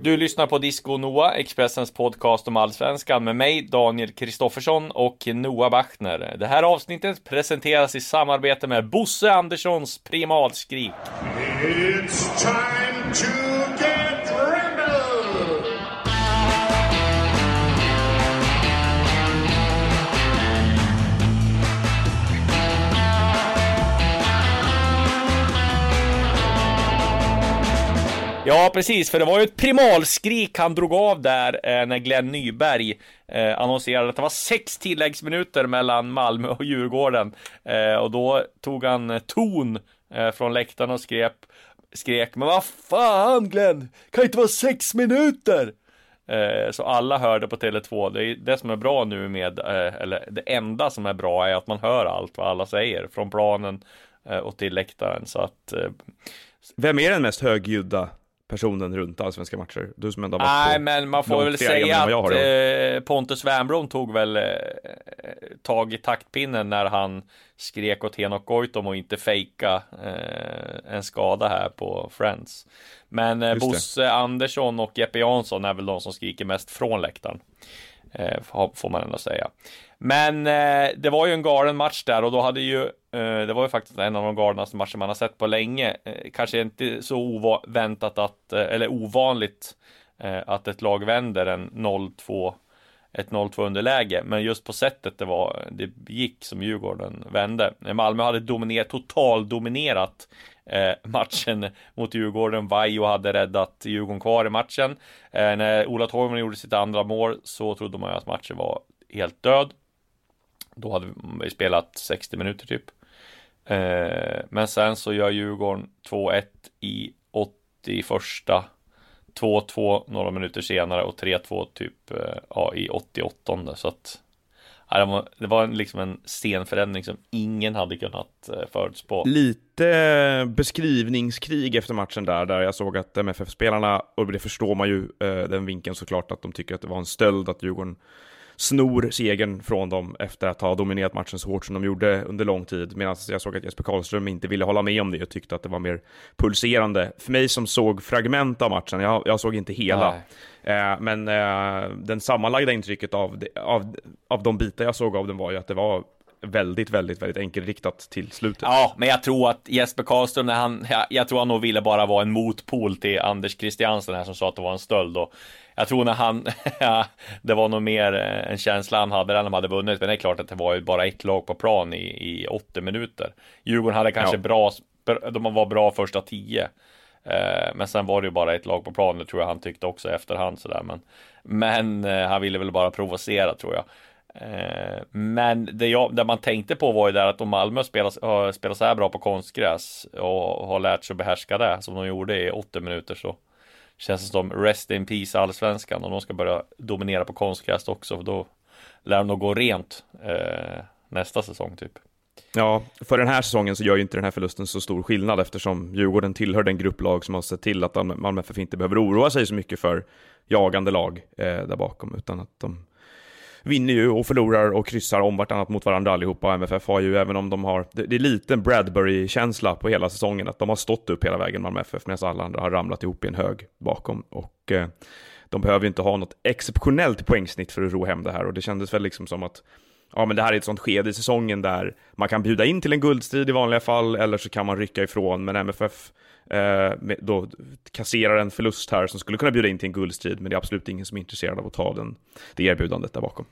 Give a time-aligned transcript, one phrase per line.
[0.00, 5.70] Du lyssnar på Disco Noah, Expressens podcast om allsvenskan med mig, Daniel Kristoffersson och Noah
[5.70, 6.36] Bachner.
[6.38, 10.92] Det här avsnittet presenteras i samarbete med Bosse Anderssons Primalskrik.
[11.64, 13.41] It's time to
[28.46, 32.26] Ja, precis, för det var ju ett primalskrik han drog av där eh, när Glenn
[32.26, 37.34] Nyberg eh, annonserade att det var sex tilläggsminuter mellan Malmö och Djurgården.
[37.64, 39.78] Eh, och då tog han eh, ton
[40.14, 41.32] eh, från läktaren och skrek,
[41.92, 45.72] skrek Men vad fan Glenn, kan inte vara sex minuter?
[46.28, 48.12] Eh, så alla hörde på Tele2.
[48.12, 51.48] Det är det som är bra nu med, eh, eller det enda som är bra
[51.48, 53.84] är att man hör allt vad alla säger från planen
[54.42, 55.26] och till läktaren.
[55.26, 55.74] Så att
[56.76, 58.08] vem är den mest högljudda
[58.52, 59.92] personen runt allsvenska matcher.
[59.96, 63.88] Du som ändå har varit Nej, men man får väl säga att eh, Pontus Wernbloom
[63.88, 64.42] tog väl eh,
[65.62, 67.22] tag i taktpinnen när han
[67.56, 72.66] skrek åt Henok Goitom och inte fejka eh, en skada här på Friends.
[73.08, 77.40] Men eh, Bosse Andersson och Jeppe Jansson är väl de som skriker mest från läktaren.
[78.12, 78.42] Eh,
[78.74, 79.48] får man ändå säga.
[79.98, 80.44] Men
[80.96, 83.68] det var ju en galen match där och då hade ju Eh, det var ju
[83.68, 85.96] faktiskt en av de galnaste matcher man har sett på länge.
[86.04, 89.76] Eh, kanske inte så oväntat att, eh, eller ovanligt
[90.46, 92.54] att ett lag vänder en 0-2
[93.12, 97.74] ett 0-2 underläge, men just på sättet det var, det gick som Djurgården vände.
[97.78, 100.28] Malmö hade dominerat, totaldominerat
[100.66, 102.68] eh, matchen mot Djurgården.
[102.68, 104.96] Vaiho hade räddat Djurgården kvar i matchen.
[105.30, 108.80] Eh, när Ola Toivonen gjorde sitt andra mål så trodde man ju att matchen var
[109.08, 109.74] helt död.
[110.74, 111.06] Då hade
[111.42, 112.84] vi spelat 60 minuter typ.
[113.64, 116.42] Eh, men sen så gör Djurgården 2-1
[116.80, 118.06] i 81
[119.40, 124.18] 2-2 några minuter senare och 3-2 typ eh, ja, i 88 så att
[124.90, 129.24] det var, det var liksom en scenförändring som ingen hade kunnat eh, förutspå.
[129.26, 135.08] Lite beskrivningskrig efter matchen där, där jag såg att MFF-spelarna, och det förstår man ju
[135.48, 137.96] den vinkeln såklart, att de tycker att det var en stöld att Djurgården
[138.56, 142.44] snor segern från dem efter att ha dominerat matchen så hårt som de gjorde under
[142.44, 142.96] lång tid.
[142.96, 145.62] Medan jag såg att Jesper Karlström inte ville hålla med om det och tyckte att
[145.62, 146.00] det var mer
[146.36, 147.12] pulserande.
[147.18, 150.14] För mig som såg fragment av matchen, jag, jag såg inte hela.
[150.62, 153.96] Eh, men eh, den sammanlagda intrycket av, av,
[154.28, 156.04] av de bitar jag såg av den var ju att det var
[156.42, 158.62] väldigt, väldigt, väldigt enkelriktat till slutet.
[158.62, 161.82] Ja, men jag tror att Jesper Karlström, när han, jag, jag tror han nog ville
[161.82, 165.16] bara vara en motpol till Anders Christiansen här som sa att det var en stöld
[165.16, 165.34] och
[165.74, 166.46] jag tror när han,
[167.42, 170.16] det var nog mer en känsla han hade när de hade vunnit, men det är
[170.16, 173.34] klart att det var ju bara ett lag på plan i, i 80 minuter.
[173.64, 174.40] Djurgården hade kanske ja.
[174.40, 174.70] bra,
[175.30, 176.68] de var bra första tio.
[177.24, 179.60] Eh, men sen var det ju bara ett lag på plan, det tror jag han
[179.60, 180.82] tyckte också i efterhand sådär.
[180.84, 181.00] Men,
[181.42, 183.84] men eh, han ville väl bara provocera tror jag.
[184.34, 188.52] Eh, men det, jag, det man tänkte på var ju där att om Malmö spelar,
[188.52, 192.06] spelar så här bra på konstgräs och har lärt sig att behärska det som de
[192.06, 193.36] gjorde i 80 minuter så
[193.98, 198.16] känns det som rest in peace allsvenskan och de ska börja dominera på konstgräs också
[198.16, 198.46] för då
[199.02, 201.98] lär de nog gå rent eh, nästa säsong typ.
[202.54, 205.40] Ja, för den här säsongen så gör ju inte den här förlusten så stor skillnad
[205.40, 209.30] eftersom Djurgården tillhör den grupplag som har sett till att Malmö FF inte behöver oroa
[209.30, 210.04] sig så mycket för
[210.48, 212.86] jagande lag eh, där bakom utan att de
[213.64, 216.54] vinner ju och förlorar och kryssar om vartannat mot varandra allihopa.
[216.54, 220.10] MFF har ju, även om de har, det, det är lite en Bradbury-känsla på hela
[220.10, 223.02] säsongen, att de har stått upp hela vägen, Malmö FF, medan alla andra har ramlat
[223.02, 224.24] ihop i en hög bakom.
[224.30, 224.88] Och eh,
[225.48, 228.54] de behöver ju inte ha något exceptionellt poängsnitt för att ro hem det här och
[228.54, 229.62] det kändes väl liksom som att
[230.16, 232.80] ja, men det här är ett sånt skede i säsongen där man kan bjuda in
[232.80, 236.12] till en guldstrid i vanliga fall, eller så kan man rycka ifrån, men MFF
[236.50, 237.48] eh, då
[237.92, 240.58] kasserar en förlust här som skulle kunna bjuda in till en guldstrid, men det är
[240.58, 242.14] absolut ingen som är intresserad av att ta den,
[242.54, 243.44] det erbjudandet där bakom.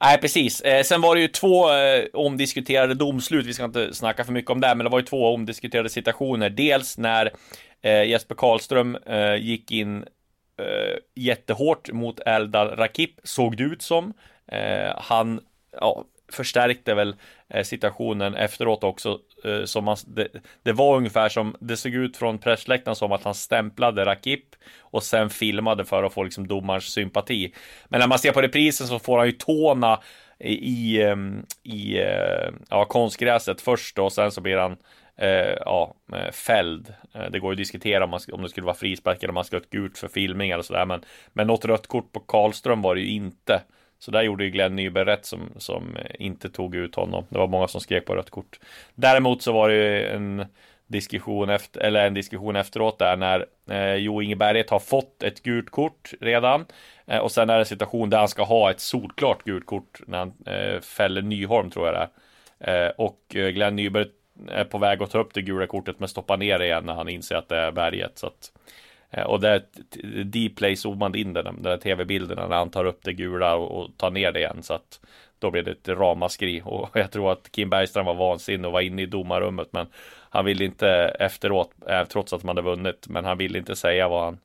[0.00, 0.60] Nej, precis.
[0.60, 3.46] Eh, sen var det ju två eh, omdiskuterade domslut.
[3.46, 6.50] Vi ska inte snacka för mycket om det, men det var ju två omdiskuterade situationer.
[6.50, 7.30] Dels när
[7.82, 10.04] eh, Jesper Karlström eh, gick in
[10.58, 14.12] eh, jättehårt mot Eldar Rakip, såg det ut som.
[14.52, 15.40] Eh, han
[15.80, 17.16] ja, förstärkte väl
[17.48, 19.18] eh, situationen efteråt också.
[19.44, 20.28] Eh, som man, det,
[20.62, 24.44] det, var ungefär som, det såg ut från pressläktaren som att han stämplade Rakip
[24.80, 27.54] och sen filmade för att få liksom domarens sympati.
[27.88, 30.00] Men när man ser på reprisen så får han ju tårna
[30.38, 34.76] i, i, ehm, eh, ja, konstgräset först och sen så blir han
[35.16, 35.94] eh, ja,
[36.32, 36.94] fälld.
[37.30, 39.44] Det går ju att diskutera om, man, om det skulle vara frispark eller om man
[39.44, 40.86] skulle ha ett gult för filmning eller sådär.
[40.86, 43.62] Men, men något rött kort på Karlström var det ju inte.
[43.98, 47.24] Så där gjorde ju Glenn Nyberg rätt som, som inte tog ut honom.
[47.28, 48.60] Det var många som skrek på rött kort.
[48.94, 50.46] Däremot så var det ju en
[50.86, 55.42] diskussion efter, eller en diskussion efteråt där när eh, Jo Inge Berget har fått ett
[55.42, 56.64] gult kort redan
[57.06, 60.00] eh, och sen är det en situation där han ska ha ett solklart gult kort
[60.06, 62.08] när han eh, fäller Nyholm tror jag det är.
[62.86, 64.06] Eh, och eh, Glenn Nyberg
[64.48, 66.94] är på väg att ta upp det gula kortet men stoppar ner det igen när
[66.94, 68.18] han inser att det är Berget.
[68.18, 68.70] Så att, eh,
[69.10, 69.62] Eh, och det är
[70.24, 73.96] Dplay zoomade in den, den där tv-bilderna när han tar upp det gula och, och
[73.96, 74.62] tar ner det igen.
[74.62, 75.00] Så att
[75.38, 76.62] då blev det ett ramaskri.
[76.64, 79.86] Och jag tror att Kim Bergström var vansinnig och var inne i domarrummet men
[80.30, 80.88] han ville inte
[81.20, 84.38] efteråt, eh, trots att man hade vunnit, men han ville inte säga vad han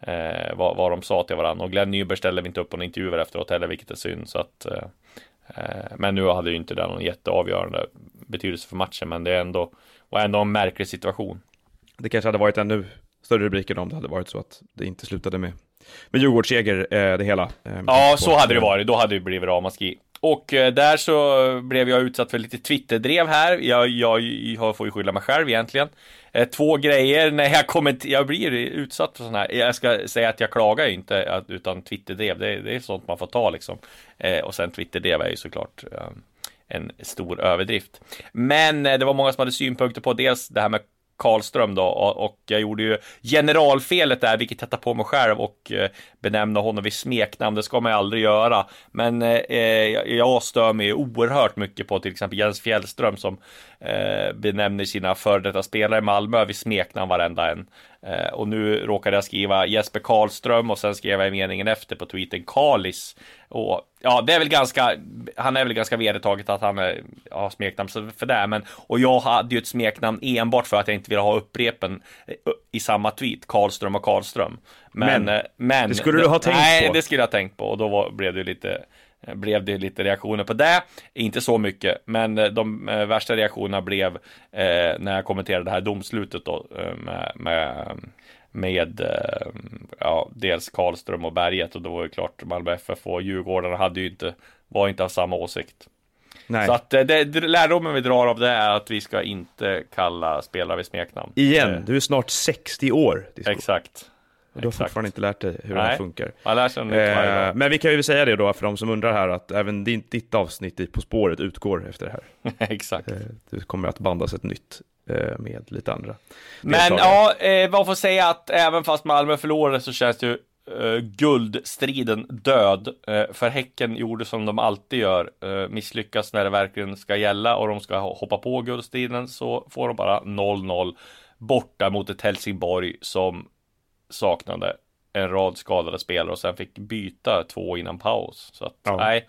[0.00, 1.64] eh, vad, vad de sa till varandra.
[1.64, 4.28] Och Glenn Nyberg ställde inte upp på någon intervjuer efteråt heller, vilket är synd.
[4.28, 4.84] Så att eh,
[5.56, 7.86] eh men nu hade ju inte det någon jätteavgörande
[8.26, 9.72] betydelse för matchen, men det är ändå
[10.08, 11.40] var ändå en märklig situation.
[11.96, 12.84] Det kanske hade varit ännu
[13.28, 15.52] större rubriker om det hade varit så att det inte slutade med
[16.10, 17.42] med Djurgårdsseger, eh, det hela.
[17.42, 18.86] Eh, ja, så hade det varit.
[18.86, 19.98] Då hade det blivit ramaskri.
[20.20, 23.58] Och eh, där så blev jag utsatt för lite Twitterdrev här.
[23.58, 25.88] Jag, jag, jag får ju skylla mig själv egentligen.
[26.32, 29.52] Eh, två grejer när jag kommenterar, jag blir utsatt för sådana här.
[29.52, 33.26] Jag ska säga att jag klagar inte utan Twitterdrev, det, det är sånt man får
[33.26, 33.78] ta liksom.
[34.18, 35.84] Eh, och sen Twitterdrev är ju såklart
[36.68, 38.00] en stor överdrift.
[38.32, 40.80] Men det var många som hade synpunkter på dels det här med
[41.18, 45.72] Karlström då och jag gjorde ju generalfelet där, vilket jag tar på mig själv och
[45.72, 45.90] eh,
[46.22, 47.56] benämna honom vid smeknamn.
[47.56, 49.58] Det ska man ju aldrig göra, men eh,
[50.06, 53.38] jag stör mig oerhört mycket på till exempel Jens Fjällström som
[53.80, 57.66] eh, benämner sina före detta spelare i Malmö vid smeknamn varenda en.
[58.06, 61.96] Eh, och nu råkade jag skriva Jesper Karlström och sen skrev jag i meningen efter
[61.96, 63.16] på tweeten Kalis.
[63.48, 64.96] Och ja, det är väl ganska,
[65.36, 69.20] han är väl ganska vedertaget att han är, har smeknamn för det, men och jag
[69.20, 72.34] hade ju ett smeknamn enbart för att jag inte ville ha upprepen eh,
[72.72, 74.58] i samma tweet, Karlström och Karlström.
[74.92, 76.84] Men, men, eh, men det skulle du ha tänkt nej, på.
[76.84, 78.84] Nej, det skulle jag ha tänkt på och då var, blev det lite
[79.34, 80.82] blev det lite reaktioner på det.
[81.14, 84.16] Inte så mycket, men de värsta reaktionerna blev
[84.52, 86.66] eh, när jag kommenterade det här domslutet då
[86.96, 87.98] med, med
[88.50, 89.48] med eh,
[89.98, 94.00] ja, dels Karlström och Berget och då var det klart Malmö FF och Djurgården hade
[94.00, 94.34] ju inte,
[94.68, 95.88] var inte av samma åsikt.
[96.46, 96.66] Nej.
[96.66, 100.42] Så att eh, det, lärdomen vi drar av det är att vi ska inte kalla
[100.42, 101.32] spelare vid smeknamn.
[101.34, 101.80] Igen, eh.
[101.80, 103.26] du är snart 60 år.
[103.46, 104.10] Exakt.
[104.60, 105.90] Du har fortfarande inte lärt dig hur Nej.
[105.90, 106.32] det funkar.
[106.42, 109.12] Jag lär sig eh, men vi kan ju säga det då för de som undrar
[109.12, 112.54] här att även ditt, ditt avsnitt i På spåret utgår efter det här.
[112.72, 113.10] Exakt.
[113.10, 113.16] Eh,
[113.50, 116.14] det kommer att bandas ett nytt Eh, med lite andra.
[116.60, 120.38] Men ja, eh, man får säga att även fast Malmö förlorade så känns ju
[120.80, 122.88] eh, guldstriden död.
[123.06, 127.56] Eh, för Häcken gjorde som de alltid gör, eh, misslyckas när det verkligen ska gälla
[127.56, 130.94] och de ska hoppa på guldstriden så får de bara 0-0
[131.38, 133.48] borta mot ett Helsingborg som
[134.10, 134.76] saknade
[135.12, 138.50] en rad skadade spelare och sen fick byta två innan paus.
[138.52, 138.96] Så att, ja.
[138.96, 139.28] nej,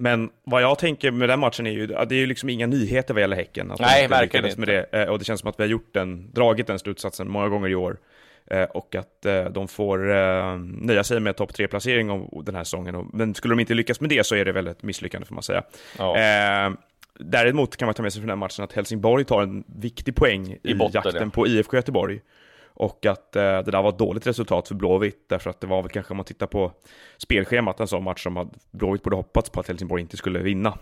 [0.00, 3.14] men vad jag tänker med den matchen är ju, det är ju liksom inga nyheter
[3.14, 3.70] vad gäller Häcken.
[3.70, 4.60] Att Nej, verkligen inte.
[4.60, 5.02] Med det.
[5.02, 7.68] Eh, och det känns som att vi har gjort den, dragit den slutsatsen många gånger
[7.68, 7.98] i år.
[8.46, 9.98] Eh, och att eh, de får
[10.86, 13.10] nöja sig med topp tre placering den här säsongen.
[13.12, 15.42] Men skulle de inte lyckas med det så är det väl ett misslyckande får man
[15.42, 15.62] säga.
[15.98, 16.16] Ja.
[17.20, 20.16] Däremot kan man ta med sig från den här matchen att Helsingborg tar en viktig
[20.16, 21.30] poäng i, i botten, jakten ja.
[21.30, 22.20] på IFK Göteborg.
[22.78, 25.82] Och att eh, det där var ett dåligt resultat för Blåvitt, därför att det var
[25.82, 26.72] väl kanske om man tittar på
[27.18, 30.78] spelschemat en sån match som Blåvitt borde hoppats på att Helsingborg inte skulle vinna.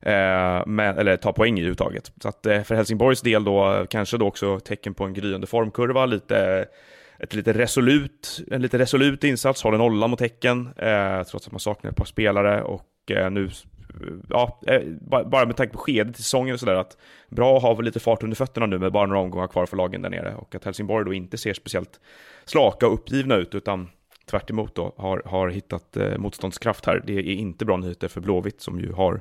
[0.00, 2.12] Eh, med, eller ta poäng i överhuvudtaget.
[2.22, 6.06] Så att eh, för Helsingborgs del då, kanske då också tecken på en gryende formkurva,
[6.06, 6.66] lite
[7.18, 11.60] ett lite resolut, en lite resolut insats, håller nollan mot Häcken, eh, trots att man
[11.60, 13.50] saknar ett par spelare och eh, nu
[14.28, 14.82] ja, eh,
[15.26, 16.96] bara med tanke på skedet i säsongen och sådär, att
[17.28, 20.02] bra att ha lite fart under fötterna nu med bara några omgångar kvar för lagen
[20.02, 22.00] där nere och att Helsingborg då inte ser speciellt
[22.44, 23.88] slaka och uppgivna ut utan
[24.30, 27.02] tvärt då har, har hittat eh, motståndskraft här.
[27.06, 29.20] Det är inte bra nyheter för Blåvitt som ju har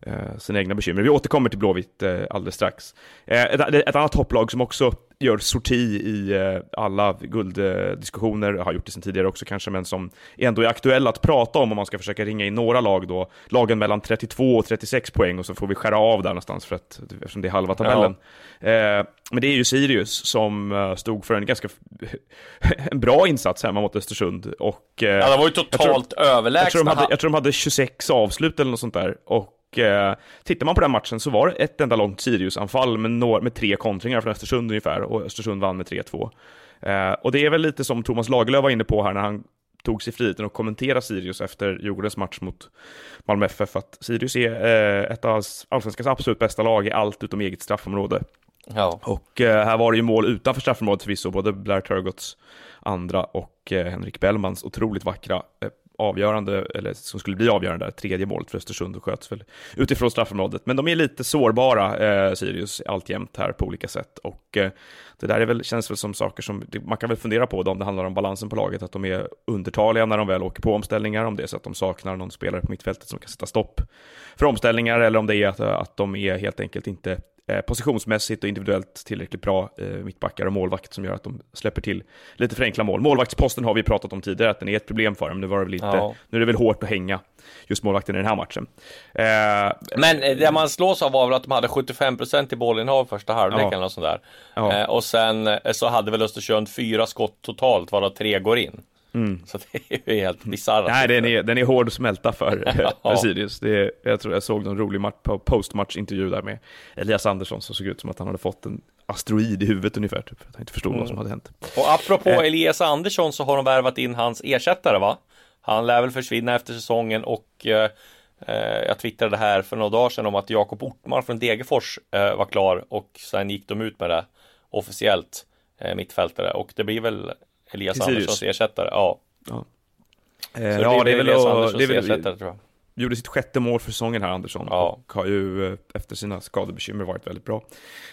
[0.00, 1.02] eh, sina egna bekymmer.
[1.02, 2.94] Vi återkommer till Blåvitt eh, alldeles strax.
[3.24, 8.86] Eh, ett, ett, annat topplag som också gör sorti i eh, alla gulddiskussioner, har gjort
[8.86, 11.86] det sedan tidigare också kanske, men som ändå är aktuella att prata om om man
[11.86, 13.30] ska försöka ringa in några lag då.
[13.46, 16.76] Lagen mellan 32 och 36 poäng och så får vi skära av där någonstans för
[16.76, 18.16] att, eftersom det är halva tabellen.
[18.60, 18.68] Ja.
[18.68, 21.68] Eh, men det är ju Sirius som eh, stod för en ganska
[22.90, 24.46] en bra insats hemma mot Östersund.
[24.46, 26.64] Och, ja, det var ju totalt överlägsna.
[26.64, 29.16] Jag tror, de hade, jag tror de hade 26 avslut eller något sånt där.
[29.26, 33.42] Och eh, tittar man på den matchen så var det ett enda långt Sirius-anfall med,
[33.42, 36.30] med tre kontringar från Östersund ungefär och Östersund vann med 3-2.
[36.80, 39.44] Eh, och det är väl lite som Thomas Lagerlöf var inne på här när han
[39.82, 42.70] tog sig friheten att kommentera Sirius efter Djurgårdens match mot
[43.24, 47.40] Malmö FF, att Sirius är eh, ett av allsvenskans absolut bästa lag i allt utom
[47.40, 48.22] eget straffområde.
[48.74, 49.00] Ja.
[49.02, 52.36] Och eh, här var det ju mål utanför straffområdet förvisso, både Blair Turgots
[52.80, 57.90] andra och eh, Henrik Bellmans otroligt vackra eh, avgörande, eller som skulle bli avgörande där,
[57.90, 59.44] tredje målet för Östersund och sköts väl
[59.76, 60.66] utifrån straffområdet.
[60.66, 64.18] Men de är lite sårbara, eh, Sirius, alltjämt här på olika sätt.
[64.18, 64.70] Och eh,
[65.20, 67.70] det där är väl, känns väl som saker som man kan väl fundera på då,
[67.70, 70.62] om det handlar om balansen på laget, att de är undertaliga när de väl åker
[70.62, 73.28] på omställningar, om det är så att de saknar någon spelare på mittfältet som kan
[73.28, 73.80] sätta stopp
[74.36, 77.18] för omställningar, eller om det är att, att de är helt enkelt inte
[77.66, 82.02] positionsmässigt och individuellt tillräckligt bra eh, mittbackar och målvakt som gör att de släpper till
[82.36, 83.00] lite för enkla mål.
[83.00, 85.40] Målvaktsposten har vi pratat om tidigare, att den är ett problem för dem.
[85.40, 86.14] Nu, var det väl lite, ja.
[86.28, 87.20] nu är det väl hårt att hänga
[87.66, 88.66] just målvakten i den här matchen.
[89.14, 93.04] Eh, Men eh, det man slås av var väl att de hade 75% i bollinnehav
[93.04, 93.76] första halvlek ja.
[93.76, 94.20] eller sånt där.
[94.54, 94.72] Ja.
[94.72, 98.82] Eh, och sen så hade väl Östersund fyra skott totalt, varav tre går in.
[99.16, 99.40] Mm.
[99.46, 100.86] Så det är ju helt bisarrt.
[100.88, 103.60] Nej, den är, den är hård att smälta för, för Sirius.
[103.60, 106.58] Det är, jag tror jag såg någon rolig match, postmatch-intervju där med
[106.94, 110.22] Elias Andersson som såg ut som att han hade fått en asteroid i huvudet ungefär,
[110.22, 111.00] typ, att han inte förstod mm.
[111.00, 111.50] vad som hade hänt.
[111.76, 112.38] Och apropå eh.
[112.38, 115.18] Elias Andersson så har de värvat in hans ersättare va?
[115.60, 117.90] Han lär väl försvinna efter säsongen och eh,
[118.46, 122.36] eh jag twittrade här för några dagar sedan om att Jakob Ortmar från Degerfors eh,
[122.36, 124.24] var klar och sen gick de ut med det
[124.70, 125.46] officiellt
[125.80, 127.32] eh, mittfältare och det blir väl
[127.72, 128.88] Elias Anderssons ersättare.
[128.90, 129.20] Ja.
[129.46, 129.64] Ja,
[130.54, 132.58] eh, ja det är väl Elias Anderssons det ersättare tror jag.
[133.02, 134.88] Gjorde sitt sjätte mål för säsongen här Andersson ja.
[134.88, 137.64] och har ju eh, efter sina skadebekymmer varit väldigt bra.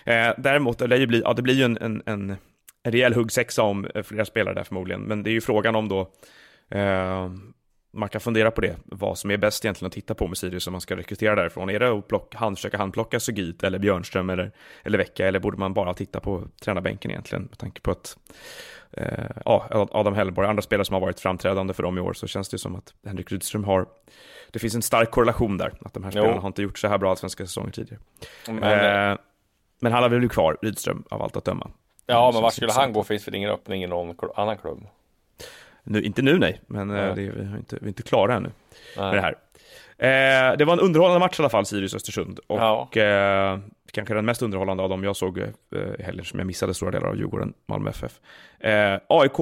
[0.05, 2.35] Eh, däremot, det, bli, ja, det blir ju en, en, en,
[2.83, 5.89] en rejäl huggsexa om eh, flera spelare där förmodligen, men det är ju frågan om
[5.89, 6.01] då
[6.69, 7.29] eh,
[7.93, 10.67] man kan fundera på det, vad som är bäst egentligen att titta på med Sirius
[10.67, 11.69] om man ska rekrytera därifrån.
[11.69, 14.51] Är det att plocka, hand, försöka handplocka Sugit eller Björnström eller,
[14.83, 18.17] eller Vecka, eller borde man bara titta på tränarbänken egentligen med tanke på att
[18.91, 19.07] eh,
[19.45, 22.49] ja, Adam Hellborg, andra spelare som har varit framträdande för dem i år, så känns
[22.49, 23.85] det som att Henrik Rydström har,
[24.51, 26.41] det finns en stark korrelation där, att de här spelarna jo.
[26.41, 28.01] har inte gjort så här bra svenska säsonger tidigare.
[28.47, 29.17] Men, eh,
[29.79, 31.71] men han har väl blivit kvar, Rydström, av allt att döma.
[32.05, 33.03] Ja, men var skulle han gå?
[33.03, 34.87] Finns det ingen öppning i någon annan klubb?
[35.83, 38.49] Nu, inte nu nej, men eh, det, vi, är inte, vi är inte klara ännu
[38.97, 39.05] nej.
[39.05, 39.35] med det här.
[39.97, 42.39] Eh, det var en underhållande match i alla fall, Sirius-Östersund.
[42.47, 43.01] Och ja.
[43.01, 43.59] eh,
[43.91, 45.47] kanske den mest underhållande av dem jag såg eh,
[45.99, 48.19] i helgen, som jag missade stora delar av Djurgården, Malmö FF.
[48.59, 49.39] Eh, AIK,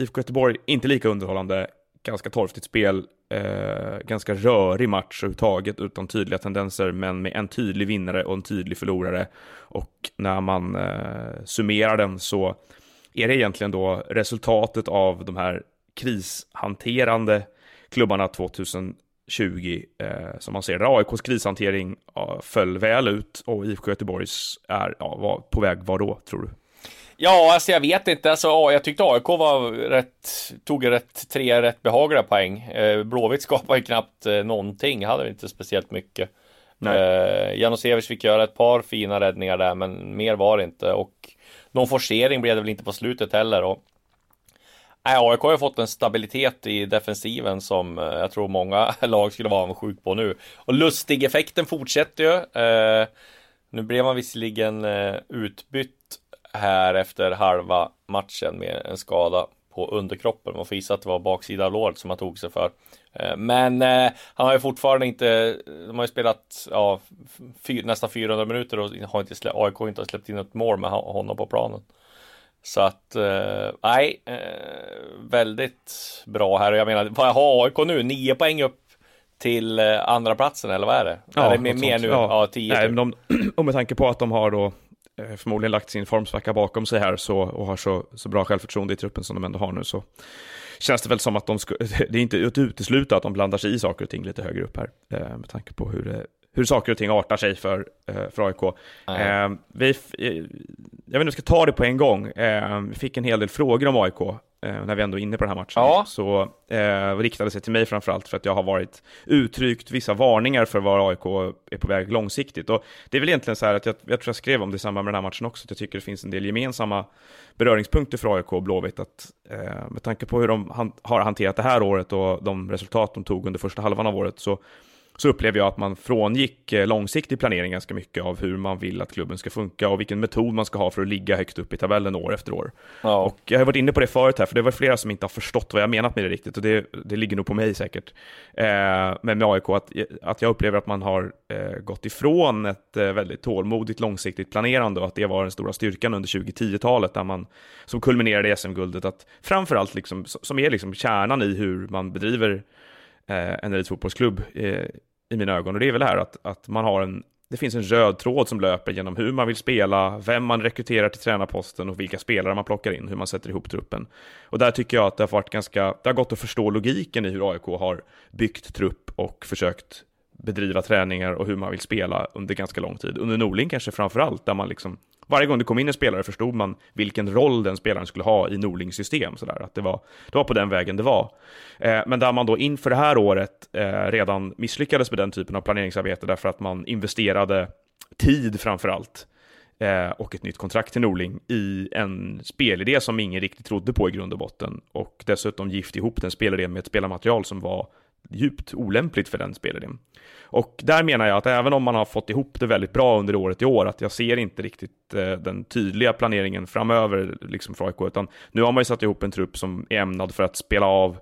[0.00, 1.66] IFK Göteborg, inte lika underhållande.
[2.02, 7.86] Ganska torftigt spel, eh, ganska rörig match överhuvudtaget, utan tydliga tendenser, men med en tydlig
[7.86, 9.26] vinnare och en tydlig förlorare.
[9.58, 12.56] Och när man eh, summerar den så
[13.16, 15.62] är det egentligen då resultatet av de här
[15.94, 17.42] krishanterande
[17.88, 18.94] klubbarna 2000
[19.28, 20.98] 20 eh, som man ser där.
[20.98, 25.98] AIKs krishantering ja, föll väl ut och IFK Göteborgs är ja, var på väg var
[25.98, 26.48] då, tror du?
[27.16, 28.30] Ja, alltså jag vet inte.
[28.30, 32.58] Alltså, jag tyckte AIK var rätt, tog rätt, tre rätt behagliga poäng.
[32.60, 36.30] Eh, Blåvitt skapade ju knappt eh, någonting, hade inte speciellt mycket.
[36.86, 40.92] Eh, Janosevic fick göra ett par fina räddningar där, men mer var det inte.
[40.92, 41.12] Och
[41.76, 43.62] någon forcering blev det väl inte på slutet heller.
[43.62, 43.84] Och
[45.04, 49.32] Nej, AIK har ju fått en stabilitet i defensiven som eh, jag tror många lag
[49.32, 50.34] skulle vara avundsjuka på nu.
[50.56, 52.62] Och lustig-effekten fortsätter ju.
[52.62, 53.08] Eh,
[53.70, 56.18] nu blev man visserligen eh, utbytt
[56.52, 60.56] här efter halva matchen med en skada på underkroppen.
[60.56, 62.70] Man får gissa att det var baksida av låret som han tog sig för.
[63.20, 67.00] Eh, men eh, han har ju fortfarande inte, de har ju spelat ja,
[67.62, 70.78] fyr, nästan 400 minuter och har inte slä, AIK har inte släppt in ett mål
[70.78, 71.80] med honom på planen.
[72.66, 74.36] Så att, eh, nej, eh,
[75.30, 75.92] väldigt
[76.26, 76.72] bra här.
[76.72, 78.02] Och jag menar, vad har AIK nu?
[78.02, 78.80] Nio poäng upp
[79.38, 81.18] till eh, andra platsen eller vad är det?
[81.34, 82.08] Ja, är det mer nu?
[82.08, 82.74] Ja, ja tio.
[82.74, 82.96] Nej, typ.
[82.96, 83.14] de,
[83.56, 84.72] och med tanke på att de har då
[85.36, 88.96] förmodligen lagt sin formsvacka bakom sig här så, och har så, så bra självförtroende i
[88.96, 90.02] truppen som de ändå har nu så
[90.78, 91.74] känns det väl som att de ska,
[92.08, 94.62] det är inte att utesluta att de blandar sig i saker och ting lite högre
[94.62, 97.86] upp här eh, med tanke på hur det hur saker och ting artar sig för,
[98.06, 98.62] eh, för AIK.
[99.08, 100.44] Eh, vi, eh,
[101.06, 102.26] jag vet inte om vi ska ta det på en gång.
[102.26, 105.36] Eh, vi fick en hel del frågor om AIK eh, när vi ändå är inne
[105.36, 105.82] på den här matchen.
[105.82, 106.04] Ja.
[106.06, 110.64] Så eh, riktade sig till mig framförallt för att jag har varit uttryckt vissa varningar
[110.64, 112.70] för var AIK är på väg långsiktigt.
[112.70, 114.76] Och det är väl egentligen så här att jag, jag tror jag skrev om det
[114.76, 117.04] i samband med den här matchen också, att jag tycker det finns en del gemensamma
[117.56, 119.00] beröringspunkter för AIK och Blåvitt.
[119.00, 122.70] Att, eh, med tanke på hur de han, har hanterat det här året och de
[122.70, 124.58] resultat de tog under första halvan av året så
[125.16, 129.02] så upplever jag att man frångick eh, långsiktig planering ganska mycket av hur man vill
[129.02, 131.72] att klubben ska funka och vilken metod man ska ha för att ligga högt upp
[131.72, 132.72] i tabellen år efter år.
[133.02, 133.22] Ja.
[133.22, 135.24] Och jag har varit inne på det förut här, för det var flera som inte
[135.24, 137.74] har förstått vad jag menat med det riktigt och det, det ligger nog på mig
[137.74, 138.14] säkert.
[138.54, 138.64] Eh,
[139.22, 139.92] men med AIK, att,
[140.22, 145.00] att jag upplever att man har eh, gått ifrån ett eh, väldigt tålmodigt långsiktigt planerande
[145.00, 147.46] och att det var den stora styrkan under 2010-talet där man,
[147.84, 152.62] som kulminerade i SM-guldet, att framförallt liksom, som är liksom kärnan i hur man bedriver
[153.28, 154.84] Eh, en elitfotbollsklubb eh,
[155.30, 155.74] i mina ögon.
[155.74, 158.18] Och det är väl det här att, att man har en, det finns en röd
[158.18, 162.18] tråd som löper genom hur man vill spela, vem man rekryterar till tränarposten och vilka
[162.18, 164.06] spelare man plockar in, hur man sätter ihop truppen.
[164.44, 167.26] Och där tycker jag att det har varit ganska, det har gått att förstå logiken
[167.26, 170.04] i hur AIK har byggt trupp och försökt
[170.38, 173.18] bedriva träningar och hur man vill spela under ganska lång tid.
[173.18, 176.22] Under Norling kanske framför allt, där man liksom varje gång det kom in en spelare
[176.22, 179.36] förstod man vilken roll den spelaren skulle ha i Norlings system.
[179.36, 179.62] Sådär.
[179.62, 180.00] Att det, var,
[180.30, 181.30] det var på den vägen det var.
[181.78, 185.56] Eh, men där man då inför det här året eh, redan misslyckades med den typen
[185.56, 187.68] av planeringsarbete därför att man investerade
[188.16, 189.26] tid framför allt
[189.78, 194.08] eh, och ett nytt kontrakt till Norling i en spelidé som ingen riktigt trodde på
[194.08, 197.86] i grund och botten och dessutom gift ihop den spelidén med ett spelarmaterial som var
[198.30, 199.98] djupt olämpligt för den spelidén.
[200.42, 203.34] Och där menar jag att även om man har fått ihop det väldigt bra under
[203.34, 207.86] året i år, att jag ser inte riktigt eh, den tydliga planeringen framöver liksom för
[207.86, 210.56] AIK, utan nu har man ju satt ihop en trupp som är ämnad för att
[210.56, 211.18] spela av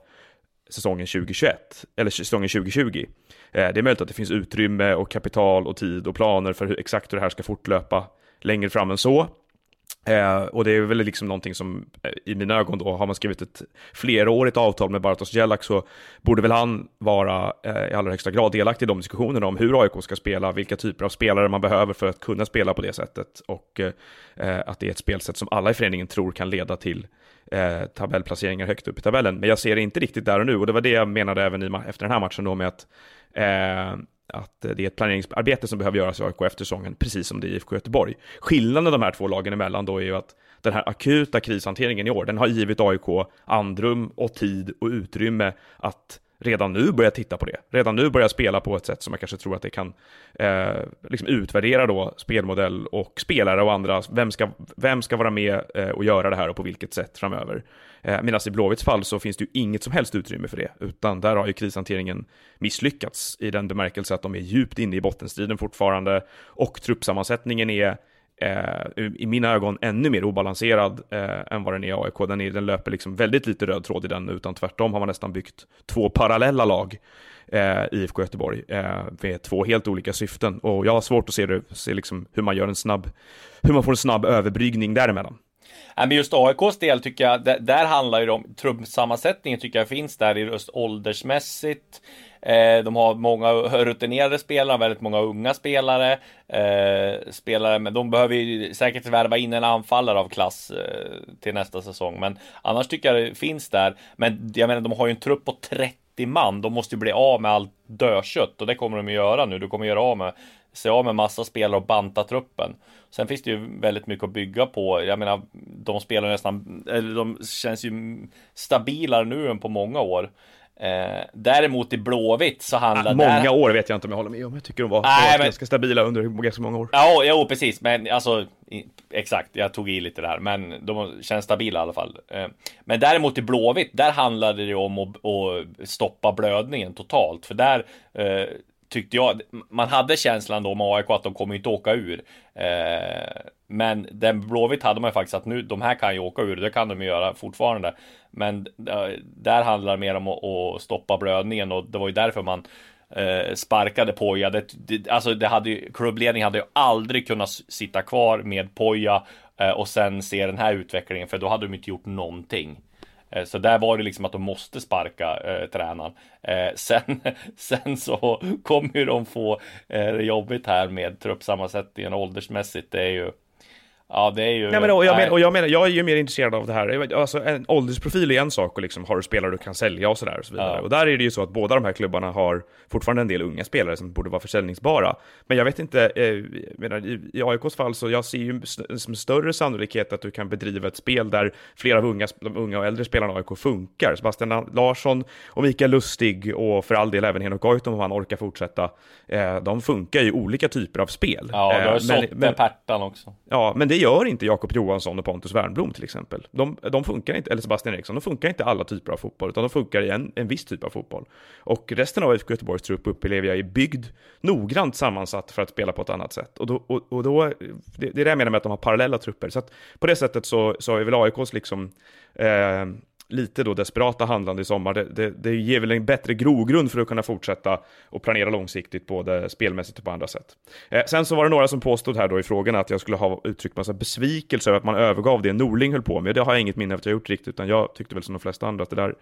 [0.71, 3.05] säsongen 2021, eller säsongen 2020.
[3.53, 6.67] Eh, det är möjligt att det finns utrymme och kapital och tid och planer för
[6.67, 8.07] hur, exakt hur det här ska fortlöpa
[8.41, 9.29] längre fram än så.
[10.07, 13.15] Eh, och det är väl liksom någonting som eh, i mina ögon då, har man
[13.15, 15.83] skrivit ett flerårigt avtal med Bartosz Jelak så
[16.23, 19.83] borde väl han vara eh, i allra högsta grad delaktig i de diskussionerna om hur
[19.83, 22.93] AIK ska spela, vilka typer av spelare man behöver för att kunna spela på det
[22.93, 26.77] sättet och eh, att det är ett spelsätt som alla i föreningen tror kan leda
[26.77, 27.07] till
[27.53, 29.37] eh, tabellplaceringar högt upp i tabellen.
[29.37, 31.43] Men jag ser det inte riktigt där och nu och det var det jag menade
[31.43, 32.87] även i, efter den här matchen då med att
[33.35, 37.27] eh, att eh, det är ett planeringsarbete som behöver göras i AIK efter säsongen, precis
[37.27, 38.15] som det är i IFK Göteborg.
[38.41, 42.11] Skillnaden de här två lagen emellan då är ju att den här akuta krishanteringen i
[42.11, 47.37] år, den har givit AIK andrum och tid och utrymme att redan nu börja titta
[47.37, 47.57] på det.
[47.71, 49.93] Redan nu börja spela på ett sätt som jag kanske tror att det kan
[50.39, 50.75] eh,
[51.09, 54.03] liksom utvärdera då spelmodell och spelare och andra.
[54.13, 57.19] Vem ska, vem ska vara med eh, och göra det här och på vilket sätt
[57.19, 57.65] framöver?
[58.03, 60.73] Eh, Medan i Blåvitts fall så finns det ju inget som helst utrymme för det,
[60.81, 62.25] utan där har ju krishanteringen
[62.59, 67.97] misslyckats i den bemärkelse att de är djupt inne i bottenstriden fortfarande och truppsammansättningen är
[68.45, 72.29] eh, i mina ögon ännu mer obalanserad eh, än vad den är i AIK.
[72.29, 75.09] Den, är, den löper liksom väldigt lite röd tråd i den, utan tvärtom har man
[75.09, 76.99] nästan byggt två parallella lag
[77.47, 80.59] eh, IFK Göteborg eh, med två helt olika syften.
[80.59, 83.11] Och jag har svårt att se, det, se liksom hur man gör en snabb,
[83.63, 85.39] hur man får en snabb överbryggning däremellan.
[85.97, 90.17] Men just AIKs del tycker jag, där, där handlar ju om truppsammansättningen tycker jag finns
[90.17, 92.01] där i just åldersmässigt.
[92.45, 96.13] Eh, de har många rutinerade spelare, väldigt många unga spelare.
[96.49, 101.55] Eh, spelare, men de behöver ju säkert värva in en anfallare av klass eh, till
[101.55, 102.21] nästa säsong.
[102.21, 103.95] Men annars tycker jag det finns där.
[104.17, 106.61] Men jag menar, de har ju en trupp på 30 man.
[106.61, 109.59] De måste ju bli av med allt dödkött och det kommer de att göra nu.
[109.59, 110.33] Du kommer göra av med
[110.73, 112.75] se av med massa spelare och banta truppen.
[113.11, 115.05] Sen finns det ju väldigt mycket att bygga på.
[115.05, 115.43] Jag menar,
[115.85, 118.19] de spelar nästan, eller de känns ju
[118.55, 120.31] stabilare nu än på många år.
[120.81, 123.17] Eh, däremot i Blåvitt så handlar det...
[123.17, 123.49] Många där...
[123.49, 124.55] år vet jag inte om jag håller med om.
[124.55, 125.45] Jag tycker de var, Nej, men...
[125.45, 126.89] ganska stabila under ganska många år.
[126.93, 127.81] Ja, jo, precis.
[127.81, 128.47] Men alltså,
[129.11, 130.39] exakt, jag tog i lite där.
[130.39, 132.19] Men de känns stabila i alla fall.
[132.29, 132.47] Eh,
[132.85, 137.47] men däremot i Blåvitt, där handlade det om att, att stoppa blödningen totalt.
[137.47, 138.49] För där eh,
[138.89, 142.23] tyckte jag, man hade känslan då med AIK att de kommer inte åka ur.
[142.55, 146.43] Eh, men den Blåvitt hade man ju faktiskt att nu, de här kan ju åka
[146.43, 147.95] ur, det kan de ju göra fortfarande.
[148.31, 152.15] Men eh, där handlar det mer om att, att, stoppa blödningen och det var ju
[152.15, 152.67] därför man
[153.11, 154.51] eh, sparkade Poja.
[154.51, 159.27] Det, det, alltså det hade ju, klubbledningen hade ju aldrig kunnat sitta kvar med Poja
[159.57, 162.81] eh, och sen se den här utvecklingen, för då hade de inte gjort någonting.
[163.45, 166.13] Så där var det liksom att de måste sparka eh, tränaren.
[166.43, 167.21] Eh, sen,
[167.57, 172.93] sen så kommer ju de få eh, det jobbigt här med truppsammansättningen åldersmässigt.
[172.93, 173.31] Det är ju
[174.09, 174.71] Ja, det är ju...
[174.71, 176.73] Nej, men, och jag, men, och jag menar, jag är ju mer intresserad av det
[176.73, 177.15] här.
[177.15, 180.19] Alltså, en åldersprofil är en sak och liksom har du spelare du kan sälja och
[180.19, 180.77] sådär och så vidare.
[180.77, 180.81] Ja.
[180.81, 183.43] Och där är det ju så att båda de här klubbarna har fortfarande en del
[183.43, 185.17] unga spelare som borde vara försäljningsbara.
[185.47, 186.45] Men jag vet inte, eh,
[186.79, 188.61] menar, i, i AIKs fall så jag ser ju
[188.97, 192.79] som större sannolikhet att du kan bedriva ett spel där flera av unga, de unga
[192.79, 194.15] och äldre spelarna i AIK funkar.
[194.17, 198.37] Sebastian Larsson och Mikael Lustig och för all del även Henok Goitom om han orkar
[198.37, 198.91] fortsätta.
[199.29, 201.51] Eh, de funkar ju olika typer av spel.
[201.53, 203.35] Ja, du har ju eh, men, Pertan också.
[203.51, 206.47] Ja, men det det gör inte Jakob Johansson och Pontus Wernbloom till exempel.
[206.51, 209.63] De, de, funkar inte, eller Sebastian Eriksson, de funkar inte alla typer av fotboll, utan
[209.63, 211.25] de funkar i en, en viss typ av fotboll.
[211.59, 214.07] Och resten av IFK Göteborgs trupp upplever jag är byggd
[214.41, 216.59] noggrant sammansatt för att spela på ett annat sätt.
[216.59, 217.45] Och då, och, och då
[217.97, 219.49] det, det är det jag menar med att de har parallella trupper.
[219.49, 221.91] Så att på det sättet så, så är väl AIKs liksom
[222.35, 222.87] eh,
[223.29, 227.01] lite då desperata handlande i sommar, det, det, det, ger väl en bättre grogrund för
[227.01, 230.47] att kunna fortsätta och planera långsiktigt både spelmässigt och på andra sätt.
[230.89, 233.17] Eh, sen så var det några som påstod här då i frågorna att jag skulle
[233.17, 236.35] ha uttryckt massa besvikelse över att man övergav det Norling höll på med.
[236.35, 238.33] Det har jag inget minne av att jag gjort riktigt, utan jag tyckte väl som
[238.33, 239.15] de flesta andra att det där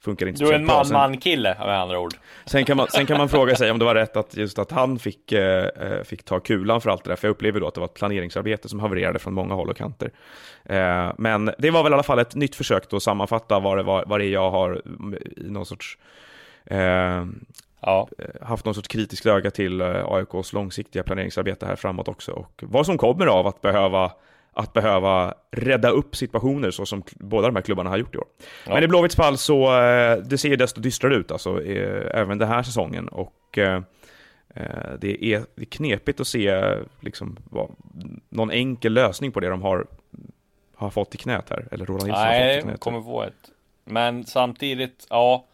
[0.00, 2.14] funkar inte Du är en man-man-kille med andra ord.
[2.46, 4.70] Sen kan, man, sen kan man fråga sig om det var rätt att just att
[4.70, 7.68] han fick, eh, eh, fick ta kulan för allt det där, för jag upplever då
[7.68, 10.10] att det var ett planeringsarbete som havererade från många håll och kanter.
[10.64, 13.82] Eh, men det var väl i alla fall ett nytt försök att sammanfatta vad det,
[13.82, 14.82] var, vad det är jag har
[15.36, 15.98] i någon sorts
[16.64, 17.24] eh,
[17.80, 18.08] ja.
[18.42, 22.86] haft någon sorts kritiskt öga till eh, AIKs långsiktiga planeringsarbete här framåt också och vad
[22.86, 24.12] som kommer av att behöva
[24.58, 28.26] att behöva rädda upp situationer så som båda de här klubbarna har gjort i år.
[28.66, 28.74] Ja.
[28.74, 32.38] Men i Blåvitts fall så eh, det ser ju desto dystrare ut alltså, eh, även
[32.38, 33.82] den här säsongen och eh,
[34.98, 37.36] det är, det är knepigt att se liksom,
[38.28, 39.86] någon enkel lösning på det de har,
[40.74, 42.80] har fått i knät här, eller Roland Nilsson Nej, har fått i knät.
[42.80, 43.50] kommer få ett.
[43.84, 45.44] Men samtidigt, ja,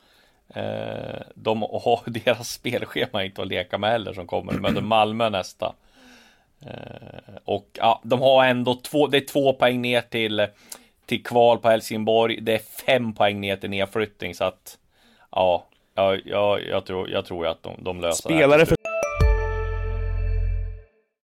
[1.35, 4.53] de har deras spelschema inte att leka med heller som kommer.
[4.53, 5.75] Möter Malmö nästa.
[6.67, 10.47] Eh, och ja, de har ändå två, det är två poäng ner till,
[11.07, 12.41] till kval på Helsingborg.
[12.41, 14.79] Det är fem poäng ner till nedflyttning så att
[15.31, 18.67] ja, ja, ja jag, tror, jag tror att de, de löser Spelare det.
[18.67, 18.77] För...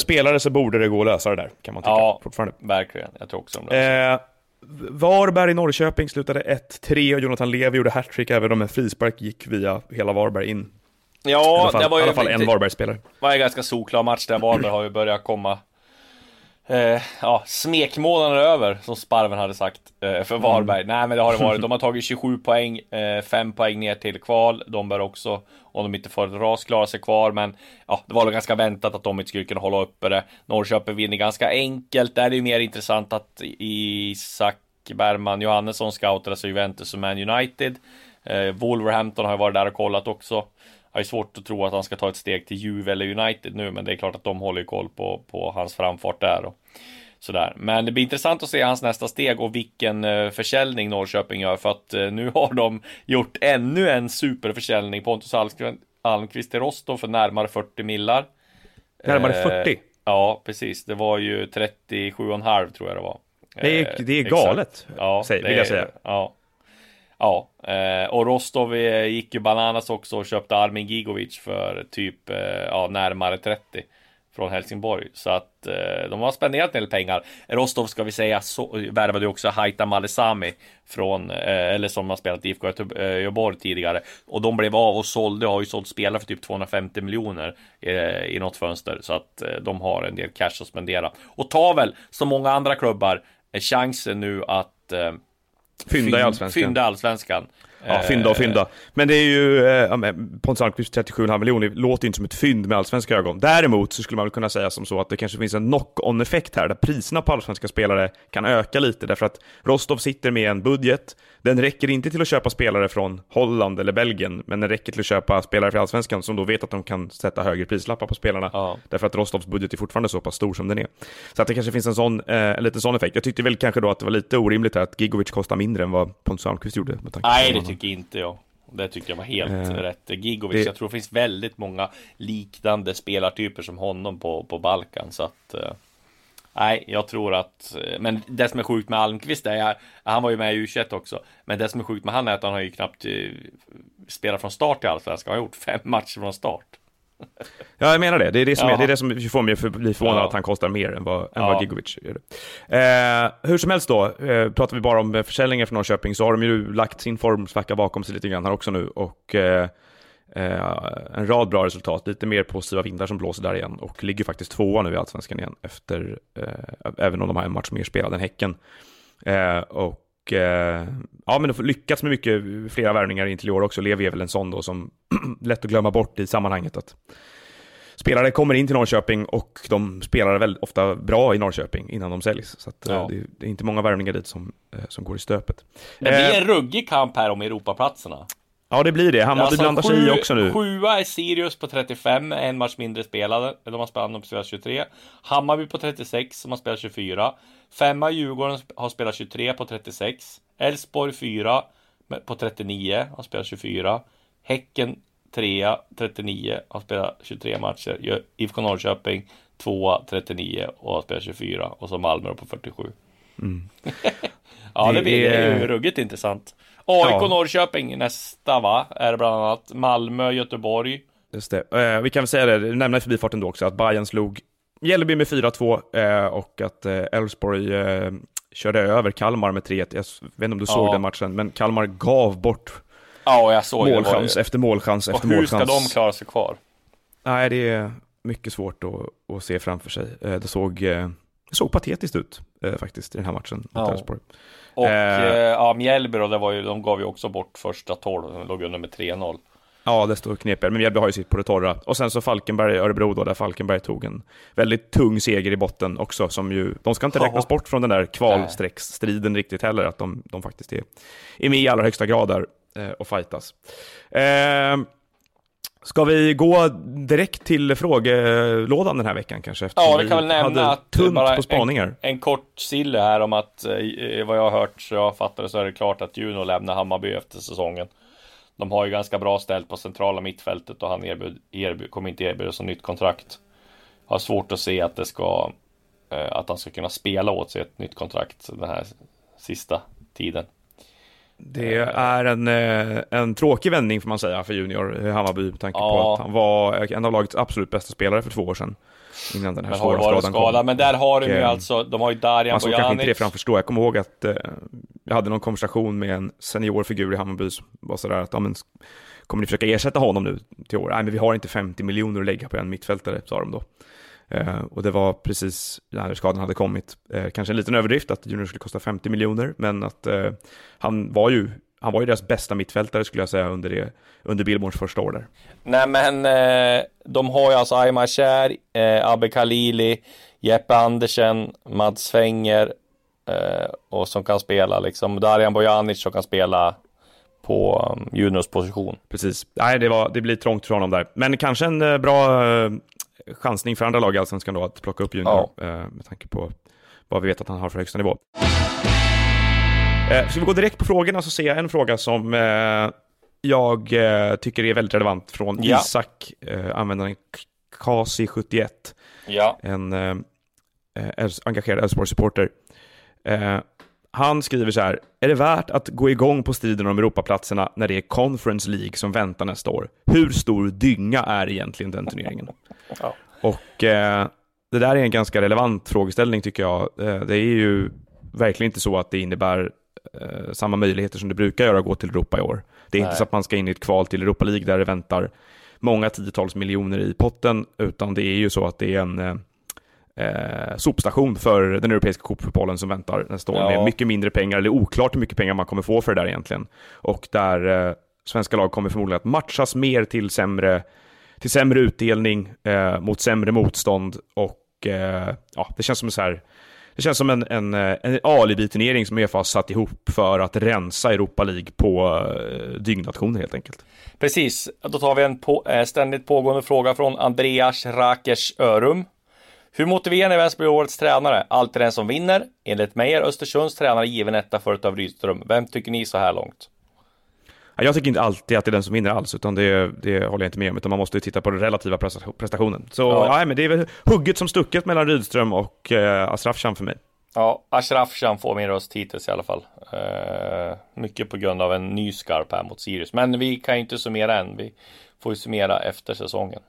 [0.00, 2.54] spelare så borde det gå att lösa det där, kan man tycka ja, fortfarande.
[2.58, 3.10] verkligen.
[3.18, 3.86] Jag tror också om det.
[3.86, 4.20] Eh,
[4.90, 9.80] Varberg Norrköping slutade 1-3 och Jonathan Levi gjorde hattrick även om en frispark gick via
[9.90, 10.72] hela Varberg in.
[11.22, 12.04] Ja, I alla fall, det var ju...
[12.04, 12.96] I alla fall en Varberg-spelare.
[12.96, 15.58] Det var en ganska solklar match där Varberg har ju börjat komma
[16.66, 20.82] eh, ja, smekmånaden över, som Sparven hade sagt eh, för Varberg.
[20.82, 20.96] Mm.
[20.96, 21.62] Nej, men det har det varit.
[21.62, 24.62] De har tagit 27 poäng, eh, 5 poäng ner till kval.
[24.66, 27.32] De bör också, om de inte får ett ras, klara sig kvar.
[27.32, 30.24] Men ja, det var väl ganska väntat att de inte skulle kunna hålla uppe det.
[30.46, 32.14] Norrköping vinner ganska enkelt.
[32.14, 34.56] Där är det ju mer intressant att Isak
[34.94, 37.76] Bergman Johannesson scoutades av Juventus och Man United.
[38.22, 40.44] Eh, Wolverhampton har ju varit där och kollat också.
[40.96, 43.70] Har svårt att tro att han ska ta ett steg till Juve eller United nu,
[43.70, 46.44] men det är klart att de håller koll på, på hans framfart där.
[46.44, 46.58] Och
[47.18, 47.52] sådär.
[47.56, 51.56] Men det blir intressant att se hans nästa steg och vilken uh, försäljning Norrköping gör,
[51.56, 55.02] för att uh, nu har de gjort ännu en superförsäljning.
[55.02, 55.34] Pontus
[56.02, 58.24] Almqvist till Rostov för närmare 40 millar.
[59.04, 59.70] Närmare 40?
[59.70, 60.84] Uh, ja, precis.
[60.84, 63.18] Det var ju 37,5 tror jag det var.
[63.54, 65.88] Det är, det är galet, ja, vill jag säga.
[66.02, 66.34] Ja.
[67.18, 72.30] Ja, eh, och Rostov eh, gick ju bananas också och köpte Armin Gigovic för typ
[72.30, 73.82] eh, ja, närmare 30
[74.34, 75.08] från Helsingborg.
[75.12, 75.52] Så att
[76.10, 77.22] de har spenderat en del pengar.
[77.48, 80.52] Rostov ska vi säga så, värvade ju också Haita Malesami
[80.86, 84.00] från, eller som har spelat i IFK Göteborg tidigare.
[84.26, 87.54] Och de blev av och sålde, har ju sålt spelare för typ 250 miljoner
[88.28, 88.98] i något fönster.
[89.00, 91.12] Så att de har en del cash att spendera.
[91.26, 93.22] Och tar väl, som många andra klubbar,
[93.60, 94.92] chansen nu att
[95.86, 96.62] Fynda i allsvenskan.
[96.62, 97.46] Fynda allsvenskan.
[97.88, 98.68] Ja, fynda och fynda.
[98.94, 102.78] Men det är ju, eh, Pontus Almqvist 37,5 miljoner låter inte som ett fynd med
[102.78, 103.38] allsvenska ögon.
[103.38, 106.20] Däremot så skulle man väl kunna säga som så att det kanske finns en knock-on
[106.20, 110.50] effekt här, där priserna på allsvenska spelare kan öka lite, därför att Rostov sitter med
[110.50, 114.70] en budget, den räcker inte till att köpa spelare från Holland eller Belgien, men den
[114.70, 117.64] räcker till att köpa spelare för allsvenskan som då vet att de kan sätta högre
[117.64, 118.78] prislappar på spelarna, ja.
[118.88, 120.86] därför att Rostovs budget är fortfarande så pass stor som den är.
[121.32, 123.14] Så att det kanske finns en sån, eh, lite sån effekt.
[123.14, 125.82] Jag tyckte väl kanske då att det var lite orimligt här att Gigovic kostar mindre
[125.82, 126.98] än vad Pontus Almqvist gjorde.
[127.22, 128.38] Nej, det tycker inte jag.
[128.72, 130.00] Det tycker jag var helt eh, rätt.
[130.06, 130.66] Gigovic, det...
[130.66, 135.12] jag tror det finns väldigt många liknande spelartyper som honom på, på Balkan.
[135.12, 135.72] Så att, eh,
[136.52, 140.30] nej, jag tror att, eh, men det som är sjukt med Almqvist är, han var
[140.30, 142.52] ju med i U21 också, men det som är sjukt med han är att han
[142.52, 143.30] har ju knappt eh,
[144.08, 146.78] spelat från start i Allsvenskan, han har gjort fem matcher från start.
[147.78, 148.30] Ja, jag menar det.
[148.30, 150.26] Det är det som, är, det är det som får mig att bli förvånad ja.
[150.26, 151.46] att han kostar mer än vad, än ja.
[151.46, 152.18] vad Gigovic gör.
[152.68, 156.32] Eh, hur som helst då, eh, pratar vi bara om försäljningen från Norrköping så har
[156.32, 159.68] de ju lagt sin formsvacka bakom sig lite grann här också nu och eh,
[160.36, 164.24] eh, en rad bra resultat, lite mer positiva vindar som blåser där igen och ligger
[164.24, 167.84] faktiskt tvåa nu i Allsvenskan igen efter, eh, även om de har en match mer
[167.84, 168.56] spelad än Häcken.
[169.26, 169.58] Eh,
[170.32, 170.32] och
[171.26, 173.80] ja, men lyckats med mycket, flera värvningar in till i år också.
[173.80, 174.90] Levi är väl en sån då som
[175.40, 176.76] lätt att glömma bort i sammanhanget.
[176.76, 176.96] Att
[177.96, 182.22] spelare kommer in till Norrköping och de spelar väldigt ofta bra i Norrköping innan de
[182.22, 182.60] säljs.
[182.60, 183.06] Så att, ja.
[183.10, 184.52] det, det, är inte många värvningar dit som,
[184.88, 185.64] som går i stöpet.
[185.98, 188.26] Det blir en ruggig kamp här om Europaplatserna.
[188.68, 189.24] Ja, det blir det.
[189.24, 190.52] Hammarby alltså, blandar sig i också nu.
[190.52, 193.56] Sjua är Sirius på 35, en match mindre spelade.
[193.64, 194.84] De har spelat, de spelat 23.
[195.22, 197.34] Hammarby på 36, som har spelat 24.
[197.70, 200.40] Femma Djurgården har spelat 23 på 36.
[200.58, 201.62] Elfsborg 4
[202.26, 204.00] på 39, har spelat 24.
[204.42, 204.96] Häcken
[205.30, 208.22] 3 39, har spelat 23 matcher.
[208.36, 211.66] IFK Norrköping 2 39 och har spelat 24.
[211.68, 212.82] Och så Malmö på 47.
[213.38, 213.68] Mm.
[214.74, 215.66] ja, det, det blir är...
[215.66, 216.54] ruggigt intressant.
[216.86, 217.28] AIK ja.
[217.28, 218.86] Norrköping nästa va?
[218.90, 219.72] Är det bland annat.
[219.74, 221.00] Malmö, Göteborg.
[221.32, 221.72] Just det.
[221.72, 224.40] Eh, vi kan väl säga det, nämna i förbifarten då också, att Bayern slog
[224.80, 228.12] Mjällby med 4-2 eh, och att eh, Elfsborg eh,
[228.52, 229.86] körde över Kalmar med 3-1.
[229.90, 230.04] Jag
[230.36, 230.74] vet inte om du ja.
[230.74, 232.82] såg den matchen, men Kalmar gav bort
[233.26, 234.40] ja, jag såg målchans det.
[234.40, 235.52] efter målchans efter målchans.
[235.52, 236.56] Och hur ska de klara sig kvar?
[237.24, 240.06] Nej, det är mycket svårt att, att se framför sig.
[240.20, 241.08] Eh, det såg, eh,
[241.50, 242.40] det såg patetiskt ut
[242.72, 243.92] faktiskt i den här matchen mot ja.
[243.92, 244.20] Elfsborg.
[244.74, 248.32] Och eh, ja, Mjällby då, det var ju, de gav ju också bort första 12,
[248.32, 249.38] de låg under med 3-0.
[249.84, 251.76] Ja, det står knepigare, men Mjällby har ju sitt på det torra.
[251.86, 254.22] Och sen så Falkenberg, Örebro då, där Falkenberg tog en
[254.54, 257.90] väldigt tung seger i botten också, som ju, de ska inte räknas bort från den
[257.90, 260.82] där kvalstrecksstriden riktigt heller, att de, de faktiskt är,
[261.38, 263.54] är med i allra högsta grad där eh, och fightas.
[264.10, 264.76] Eh,
[265.86, 266.68] Ska vi gå
[267.08, 269.68] direkt till frågelådan den här veckan kanske?
[269.76, 271.86] Ja, vi kan väl nämna att tunt bara på spaningar.
[271.86, 275.42] En, en kort sille här om att eh, vad jag har hört så jag fattar
[275.42, 277.88] det så är det klart att Juno lämnar Hammarby efter säsongen.
[278.56, 282.24] De har ju ganska bra ställt på centrala mittfältet och han erbjud, erbjud, kommer inte
[282.24, 283.38] erbjudas som nytt kontrakt.
[284.06, 285.52] Jag har svårt att se att det ska
[286.10, 288.84] eh, att han ska kunna spela åt sig ett nytt kontrakt den här
[289.38, 289.82] sista
[290.14, 290.44] tiden.
[291.38, 295.78] Det är en, eh, en tråkig vändning får man säga för Junior Hammarby med tanke
[295.78, 295.90] ja.
[295.90, 298.76] på att han var en av lagets absolut bästa spelare för två år sedan.
[299.34, 300.66] Innan den här men svåra skadan skada, kom.
[300.66, 303.14] Men där har de ju alltså, de har ju Darjan Man såg kanske inte det
[303.14, 303.58] framför stå.
[303.58, 304.34] Jag kommer ihåg att eh,
[305.04, 308.54] jag hade någon konversation med en seniorfigur i Hammarby som var sådär att, ja men,
[309.26, 310.90] kommer ni försöka ersätta honom nu till år?
[310.90, 313.62] Nej, men vi har inte 50 miljoner att lägga på en mittfältare, sa de då.
[314.30, 316.96] Eh, och det var precis när skadan hade kommit.
[317.12, 320.30] Eh, kanske en liten överdrift att Junior skulle kosta 50 miljoner, men att eh,
[320.78, 324.44] han var ju han var ju deras bästa mittfältare skulle jag säga under, det, under
[324.44, 325.26] Billborns första år där.
[325.62, 330.02] Nej men eh, de har ju alltså Aymar Kär, eh, Abbe Khalili,
[330.40, 332.72] Jeppe Andersen, Mats Fenger
[333.28, 336.74] eh, och som kan spela liksom Darijan Bojanic som kan spela
[337.42, 338.96] på um, Juniors position.
[339.08, 339.46] Precis.
[339.54, 341.08] Nej, det, var, det blir trångt för honom där.
[341.14, 342.42] Men kanske en bra
[343.34, 345.64] chansning för andra lag i Allsvenskan då att plocka upp Junior ja.
[345.64, 346.52] eh, med tanke på
[347.08, 348.18] vad vi vet att han har för högsta nivå.
[350.10, 352.90] Eh, ska vi gå direkt på frågorna så ser jag en fråga som eh,
[353.40, 355.80] jag eh, tycker är väldigt relevant från ja.
[355.80, 356.32] Isak,
[356.74, 357.16] användaren
[357.78, 358.68] Kasi71.
[359.26, 359.58] Ja.
[359.62, 359.92] En
[361.44, 362.48] engagerad Elfsborg-supporter.
[364.10, 367.88] Han skriver så här, är det värt att gå igång på striden om Europaplatserna när
[367.88, 369.88] det är Conference League som väntar nästa år?
[370.06, 372.48] Hur stor dynga är egentligen den turneringen?
[373.00, 373.14] Ja.
[373.40, 374.28] Och eh,
[374.70, 376.80] det där är en ganska relevant frågeställning tycker jag.
[376.80, 377.90] Eh, det är ju
[378.32, 379.70] verkligen inte så att det innebär
[380.20, 382.62] eh, samma möjligheter som det brukar göra att gå till Europa i år.
[382.90, 383.08] Det är Nej.
[383.08, 385.30] inte så att man ska in i ett kval till Europa League där det väntar
[385.80, 389.36] många tiotals miljoner i potten, utan det är ju så att det är en eh,
[390.26, 393.68] eh, sopstation för den europeiska cupfotbollen som väntar nästa år ja.
[393.68, 396.28] med mycket mindre pengar, eller oklart hur mycket pengar man kommer få för det där
[396.28, 396.66] egentligen.
[396.92, 397.94] Och där eh,
[398.24, 400.82] svenska lag kommer förmodligen att matchas mer till sämre,
[401.40, 406.42] till sämre utdelning eh, mot sämre motstånd och eh, ja, det känns som så här
[406.96, 410.56] det känns som en, en, eh, en alibi-turnering som Uefa har satt ihop för att
[410.56, 413.84] rensa Europa League på eh, dyngnationer helt enkelt.
[414.18, 419.04] Precis, då tar vi en på, eh, ständigt pågående fråga från Andreas Rakers Örum.
[419.72, 421.46] Hur motiverar ni vem som blir årets tränare?
[421.50, 422.44] Alltid den som vinner.
[422.64, 425.42] Enligt mig är Östersunds tränare given etta förut av Rydström.
[425.48, 426.70] Vem tycker ni så här långt?
[427.78, 430.44] Jag tycker inte alltid att det är den som vinner alls, utan det, det håller
[430.44, 431.98] jag inte med om, utan man måste titta på den relativa
[432.38, 432.88] prestationen.
[432.90, 433.28] Så ja.
[433.28, 436.96] nej, men det är väl hugget som stucket mellan Rydström och eh, Asrafshan för mig.
[437.34, 439.64] Ja, Ashrafshan får min röst hittills i alla fall.
[439.92, 443.12] Eh, mycket på grund av en ny skarp här mot Sirius.
[443.12, 444.56] Men vi kan ju inte summera än.
[444.56, 444.72] Vi
[445.22, 446.62] får ju summera efter säsongen.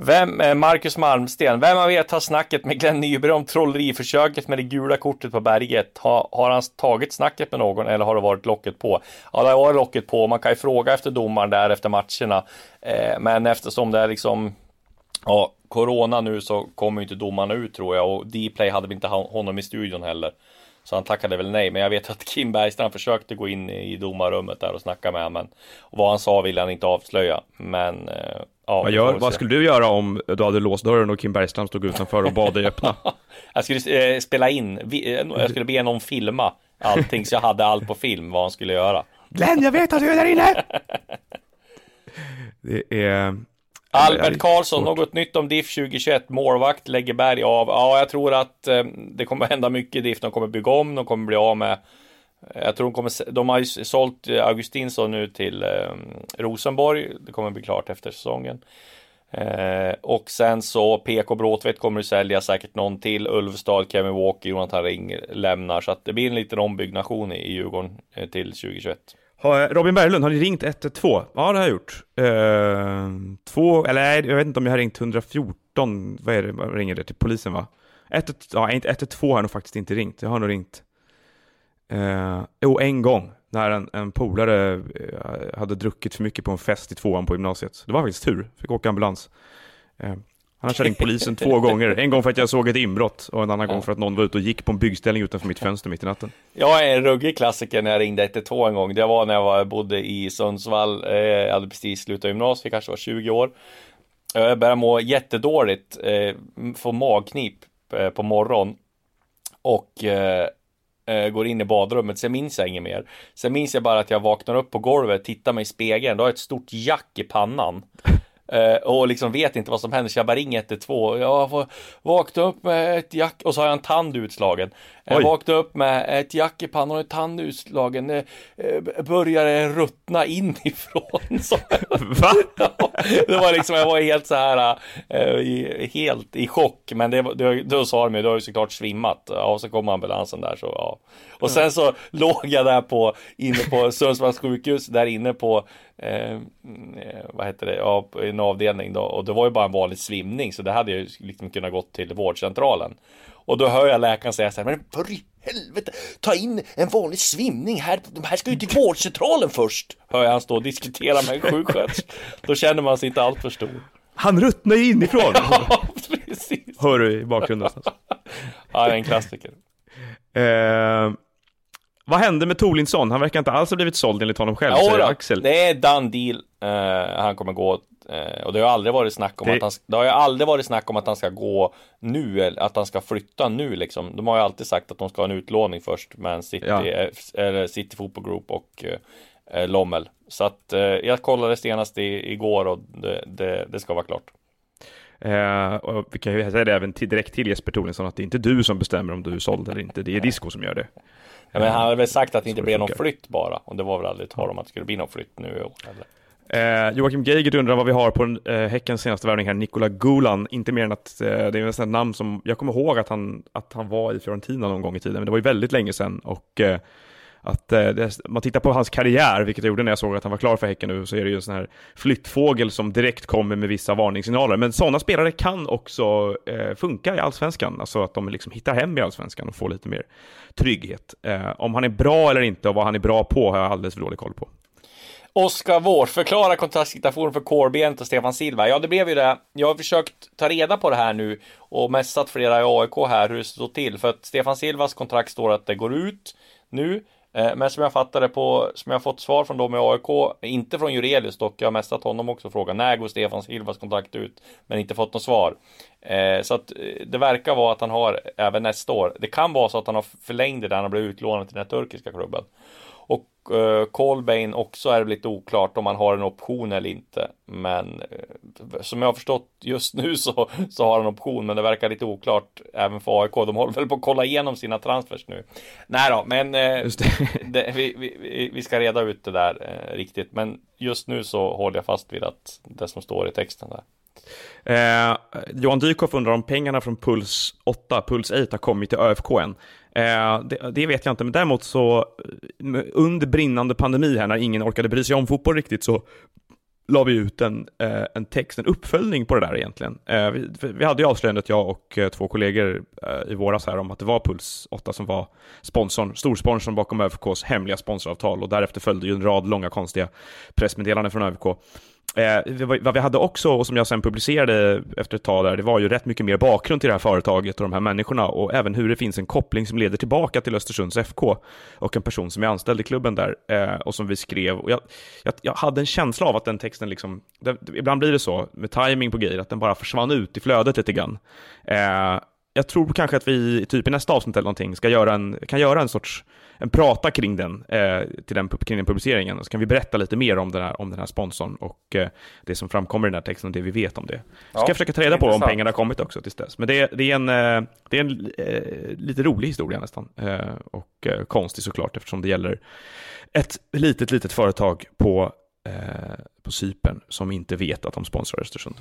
[0.00, 4.58] Vem, eh, Marcus Malmsten, vem av er tar snacket med Glenn Nyberg om trolleriförsöket med
[4.58, 5.98] det gula kortet på berget?
[5.98, 9.00] Ha, har han tagit snacket med någon eller har det varit locket på?
[9.32, 10.26] Ja, det har varit locket på.
[10.26, 12.44] Man kan ju fråga efter domaren där efter matcherna.
[12.80, 14.54] Eh, men eftersom det är liksom
[15.26, 19.06] Ja, Corona nu så kommer inte domarna ut tror jag och Dplay hade vi inte
[19.08, 20.30] honom i studion heller.
[20.88, 23.96] Så han tackade väl nej, men jag vet att Kim Bergstrand försökte gå in i
[23.96, 25.48] domarrummet där och snacka med honom.
[25.80, 27.40] Och vad han sa ville han inte avslöja.
[27.56, 31.18] Men eh, Ja, vad, gör, vad skulle du göra om du hade låst dörren och
[31.18, 32.96] Kim Bergstrand stod utanför och bad dig öppna?
[33.54, 37.64] jag skulle eh, spela in, eh, jag skulle be någon filma allting så jag hade
[37.64, 39.04] allt på film vad han skulle göra.
[39.28, 40.64] Glenn, jag vet att du är där inne!
[42.62, 43.36] Det är...
[43.90, 47.68] Albert Karlsson, något nytt om DIF 2021, målvakt, lägger Berg av.
[47.68, 50.20] Ja, jag tror att eh, det kommer hända mycket i DIF.
[50.20, 51.78] De kommer bygga om, de kommer bli av med
[52.54, 55.68] jag tror de kommer, de har ju sålt Augustinsson nu till eh,
[56.38, 57.12] Rosenborg.
[57.20, 58.64] Det kommer bli klart efter säsongen.
[59.30, 63.26] Eh, och sen så PK Bråtvedt kommer att sälja säkert någon till.
[63.26, 65.80] Ulvstad, Kevin Walker, Jonathan Ring lämnar.
[65.80, 68.98] Så att det blir en liten ombyggnation i Djurgården eh, till 2021.
[69.40, 71.24] Har, Robin Berglund, har ni ringt 112?
[71.34, 72.04] Ja, det har jag gjort.
[72.16, 73.10] Eh,
[73.44, 76.18] två, eller nej, jag vet inte om jag har ringt 114.
[76.20, 77.66] Vad är det, vad ringer det till polisen va?
[78.10, 80.22] 112, ja, 112 har jag nog faktiskt inte ringt.
[80.22, 80.82] Jag har nog ringt
[81.88, 86.58] Eh, jo, en gång när en, en polare eh, hade druckit för mycket på en
[86.58, 87.84] fest i tvåan på gymnasiet.
[87.86, 89.30] Det var faktiskt tur, fick åka ambulans.
[89.96, 90.14] Eh,
[90.60, 91.88] annars har ringt polisen två gånger.
[91.88, 93.74] En gång för att jag såg ett inbrott och en annan ja.
[93.74, 96.02] gång för att någon var ute och gick på en byggställning utanför mitt fönster mitt
[96.02, 96.32] i natten.
[96.52, 98.94] Jag är en ruggig klassiker när jag ringde 112 en gång.
[98.94, 101.04] Det var när jag var, bodde i Sundsvall.
[101.04, 103.50] Eh, jag hade precis slutat gymnasiet, kanske var 20 år.
[104.34, 106.34] Jag började må jättedåligt, eh,
[106.76, 107.54] få magknip
[107.92, 108.76] eh, på morgonen.
[109.62, 110.48] Och eh,
[111.06, 113.04] eh, går in i badrummet, sen minns jag inget mer.
[113.34, 116.24] Sen minns jag bara att jag vaknar upp på golvet, tittar mig i spegeln, då
[116.24, 117.82] har jag ett stort jack i pannan.
[118.52, 121.20] Eh, och liksom vet inte vad som händer så jag bara ringer 112.
[121.20, 121.66] Jag får
[122.02, 124.70] vakna upp med ett jack och så har jag en tand utslagen.
[125.10, 128.10] Jag vaknade upp med ett jack i pannan och en tand utslagen.
[128.10, 128.22] Uh,
[129.06, 131.38] började ruttna inifrån.
[131.40, 131.56] Så,
[131.90, 132.32] Va?
[133.28, 134.78] det var liksom, jag var helt så här,
[135.14, 136.92] uh, helt i chock.
[136.94, 139.22] Men det, det, då sa de ju, du har ju såklart svimmat.
[139.30, 140.98] Ja, och så kom ambulansen där så ja.
[141.40, 145.64] Och sen så låg jag där på, inne på Sundsvalls sjukhus, där inne på
[146.02, 146.38] Eh,
[147.32, 149.00] vad heter det, ja, en avdelning då.
[149.00, 151.92] Och det var ju bara en vanlig svimning, så det hade ju liksom kunnat gått
[151.92, 152.94] till vårdcentralen.
[153.48, 156.88] Och då hör jag läkaren säga så här, men för i helvete, ta in en
[156.88, 159.96] vanlig svimning här, de här ska ju till vårdcentralen först.
[160.08, 162.12] Hör jag han stå och diskutera med en sjuksköterska.
[162.40, 163.88] Då känner man sig inte alltför stor.
[164.14, 165.32] Han ruttnar ju inifrån!
[165.34, 165.82] ja,
[166.26, 166.80] precis.
[166.80, 167.70] Hör du i bakgrunden
[168.72, 169.50] ja, det är en klassiker.
[170.34, 171.12] Eh,
[172.04, 173.10] vad hände med Tolinsson?
[173.10, 175.42] Han verkar inte alls ha blivit såld enligt honom själv, ja, säger Axel.
[175.42, 176.42] Det är done deal.
[176.64, 177.80] Uh, han kommer gå.
[178.12, 179.54] Uh, och det har aldrig varit snack om det...
[179.54, 182.62] att han Det har ju aldrig varit snack om att han ska gå nu, eller
[182.62, 184.16] att han ska flytta nu liksom.
[184.16, 186.82] De har ju alltid sagt att de ska ha en utlåning först, men City, ja.
[187.34, 188.84] eller City Football Group och
[189.54, 190.08] uh, Lommel.
[190.28, 194.30] Så att jag kollade senast i, igår och det, det, det ska vara klart.
[195.20, 198.22] Eh, och vi kan ju säga det även till, direkt till Jesper Tolinsson att det
[198.22, 200.62] är inte du som bestämmer om du är såld eller inte, det är Disco som
[200.62, 200.86] gör det.
[201.52, 203.56] Ja, men han hade väl sagt att det inte blev någon flytt bara.
[203.56, 205.62] Och det var väl aldrig tal om att det skulle bli någon flytt nu i
[205.62, 205.72] år.
[206.48, 210.46] Eh, Joakim Geigert undrar vad vi har på eh, Häckens senaste värvning här, Nikola Gulan.
[210.50, 213.42] Inte mer än att eh, det är ett namn som, jag kommer ihåg att han,
[213.52, 215.92] att han var i Fiorentina någon gång i tiden, men det var ju väldigt länge
[215.92, 216.18] sedan.
[216.24, 216.80] Och eh,
[217.40, 220.24] att eh, det, man tittar på hans karriär, vilket jag gjorde när jag såg att
[220.24, 222.92] han var klar för Häcken nu, så är det ju en sån här flyttfågel som
[222.92, 224.56] direkt kommer med vissa varningssignaler.
[224.56, 228.98] Men sådana spelare kan också eh, funka i allsvenskan, alltså att de liksom hittar hem
[228.98, 230.02] i allsvenskan och får lite mer
[230.54, 231.14] trygghet.
[231.22, 233.72] Eh, om han är bra eller inte och vad han är bra på har jag
[233.72, 234.48] alldeles för dålig koll på.
[235.40, 238.68] Oskar Wårs, förklara kontrastsituationen för Kårbenet och Stefan Silva.
[238.68, 239.38] Ja, det blev ju det.
[239.52, 243.28] Jag har försökt ta reda på det här nu och messat flera i AIK här
[243.28, 243.98] hur det står till.
[243.98, 246.36] För att Stefan Silvas kontrakt står att det går ut
[246.68, 247.04] nu.
[247.32, 250.78] Eh, men som jag fattade på, som jag fått svar från dem i AIK, inte
[250.78, 254.42] från Jurelius dock, jag har messat honom också frågan när går Stefan Silvas kontrakt ut?
[254.66, 255.56] Men inte fått något svar.
[256.00, 259.16] Eh, så att eh, det verkar vara att han har även nästa år.
[259.20, 261.68] Det kan vara så att han har förlängt det där han blev utlånad till den
[261.68, 262.44] turkiska klubben.
[263.08, 267.30] Och uh, Colbain också är det lite oklart om han har en option eller inte.
[267.46, 268.02] Men
[268.66, 271.88] uh, som jag har förstått just nu så, så har han option, men det verkar
[271.88, 273.34] lite oklart även för AIK.
[273.34, 275.44] De håller väl på att kolla igenom sina transfers nu.
[275.86, 276.90] Nej då, men uh,
[277.44, 277.72] det.
[277.76, 280.32] vi, vi, vi, ska reda ut det där riktigt.
[280.32, 283.82] Men just nu så håller jag fast vid att det som står i texten där.
[284.64, 285.16] Eh,
[285.54, 289.54] Johan Dykhoff undrar om pengarna från Puls 8, Puls 8 har kommit till ÖFK än.
[289.94, 294.36] Eh, det, det, vet jag inte, men däremot så eh, under brinnande pandemi här när
[294.36, 296.02] ingen orkade bry sig om fotboll riktigt så
[296.88, 299.98] la vi ut en, eh, en text, en uppföljning på det där egentligen.
[300.06, 303.78] Eh, vi, vi, hade ju avslöjandet, jag och eh, två kollegor eh, i våras här
[303.78, 305.28] om att det var Puls 8 som var
[305.62, 310.08] sponsorn, storsponsorn bakom ÖFKs hemliga sponsoravtal och därefter följde ju en rad långa konstiga
[310.54, 311.46] pressmeddelanden från ÖFK.
[312.18, 312.42] Eh,
[312.80, 315.78] vad vi hade också, och som jag sen publicerade efter ett tag där, det var
[315.78, 318.74] ju rätt mycket mer bakgrund till det här företaget och de här människorna och även
[318.74, 321.36] hur det finns en koppling som leder tillbaka till Östersunds FK
[321.74, 324.58] och en person som är anställd i klubben där eh, och som vi skrev.
[324.58, 324.80] Och jag,
[325.24, 328.48] jag, jag, hade en känsla av att den texten liksom, det, ibland blir det så
[328.52, 331.18] med timing på grejer, att den bara försvann ut i flödet lite grann.
[331.64, 332.20] Eh,
[332.54, 335.60] jag tror kanske att vi typ i nästa avsnitt eller någonting ska göra en, kan
[335.60, 336.24] göra en sorts
[336.58, 339.44] en prata kring den, eh, till den, kring den publiceringen.
[339.44, 342.08] Så kan vi berätta lite mer om den här, om den här sponsorn och eh,
[342.42, 344.22] det som framkommer i den här texten och det vi vet om det.
[344.22, 346.58] Så ja, ska jag försöka ta reda på om pengarna har kommit också tills dess.
[346.58, 350.08] Men det, det är en, eh, det är en eh, lite rolig historia nästan.
[350.16, 352.60] Eh, och eh, konstig såklart eftersom det gäller
[353.32, 355.32] ett litet, litet företag på
[356.48, 358.76] på Cypern som inte vet att de sponsrar Östersund.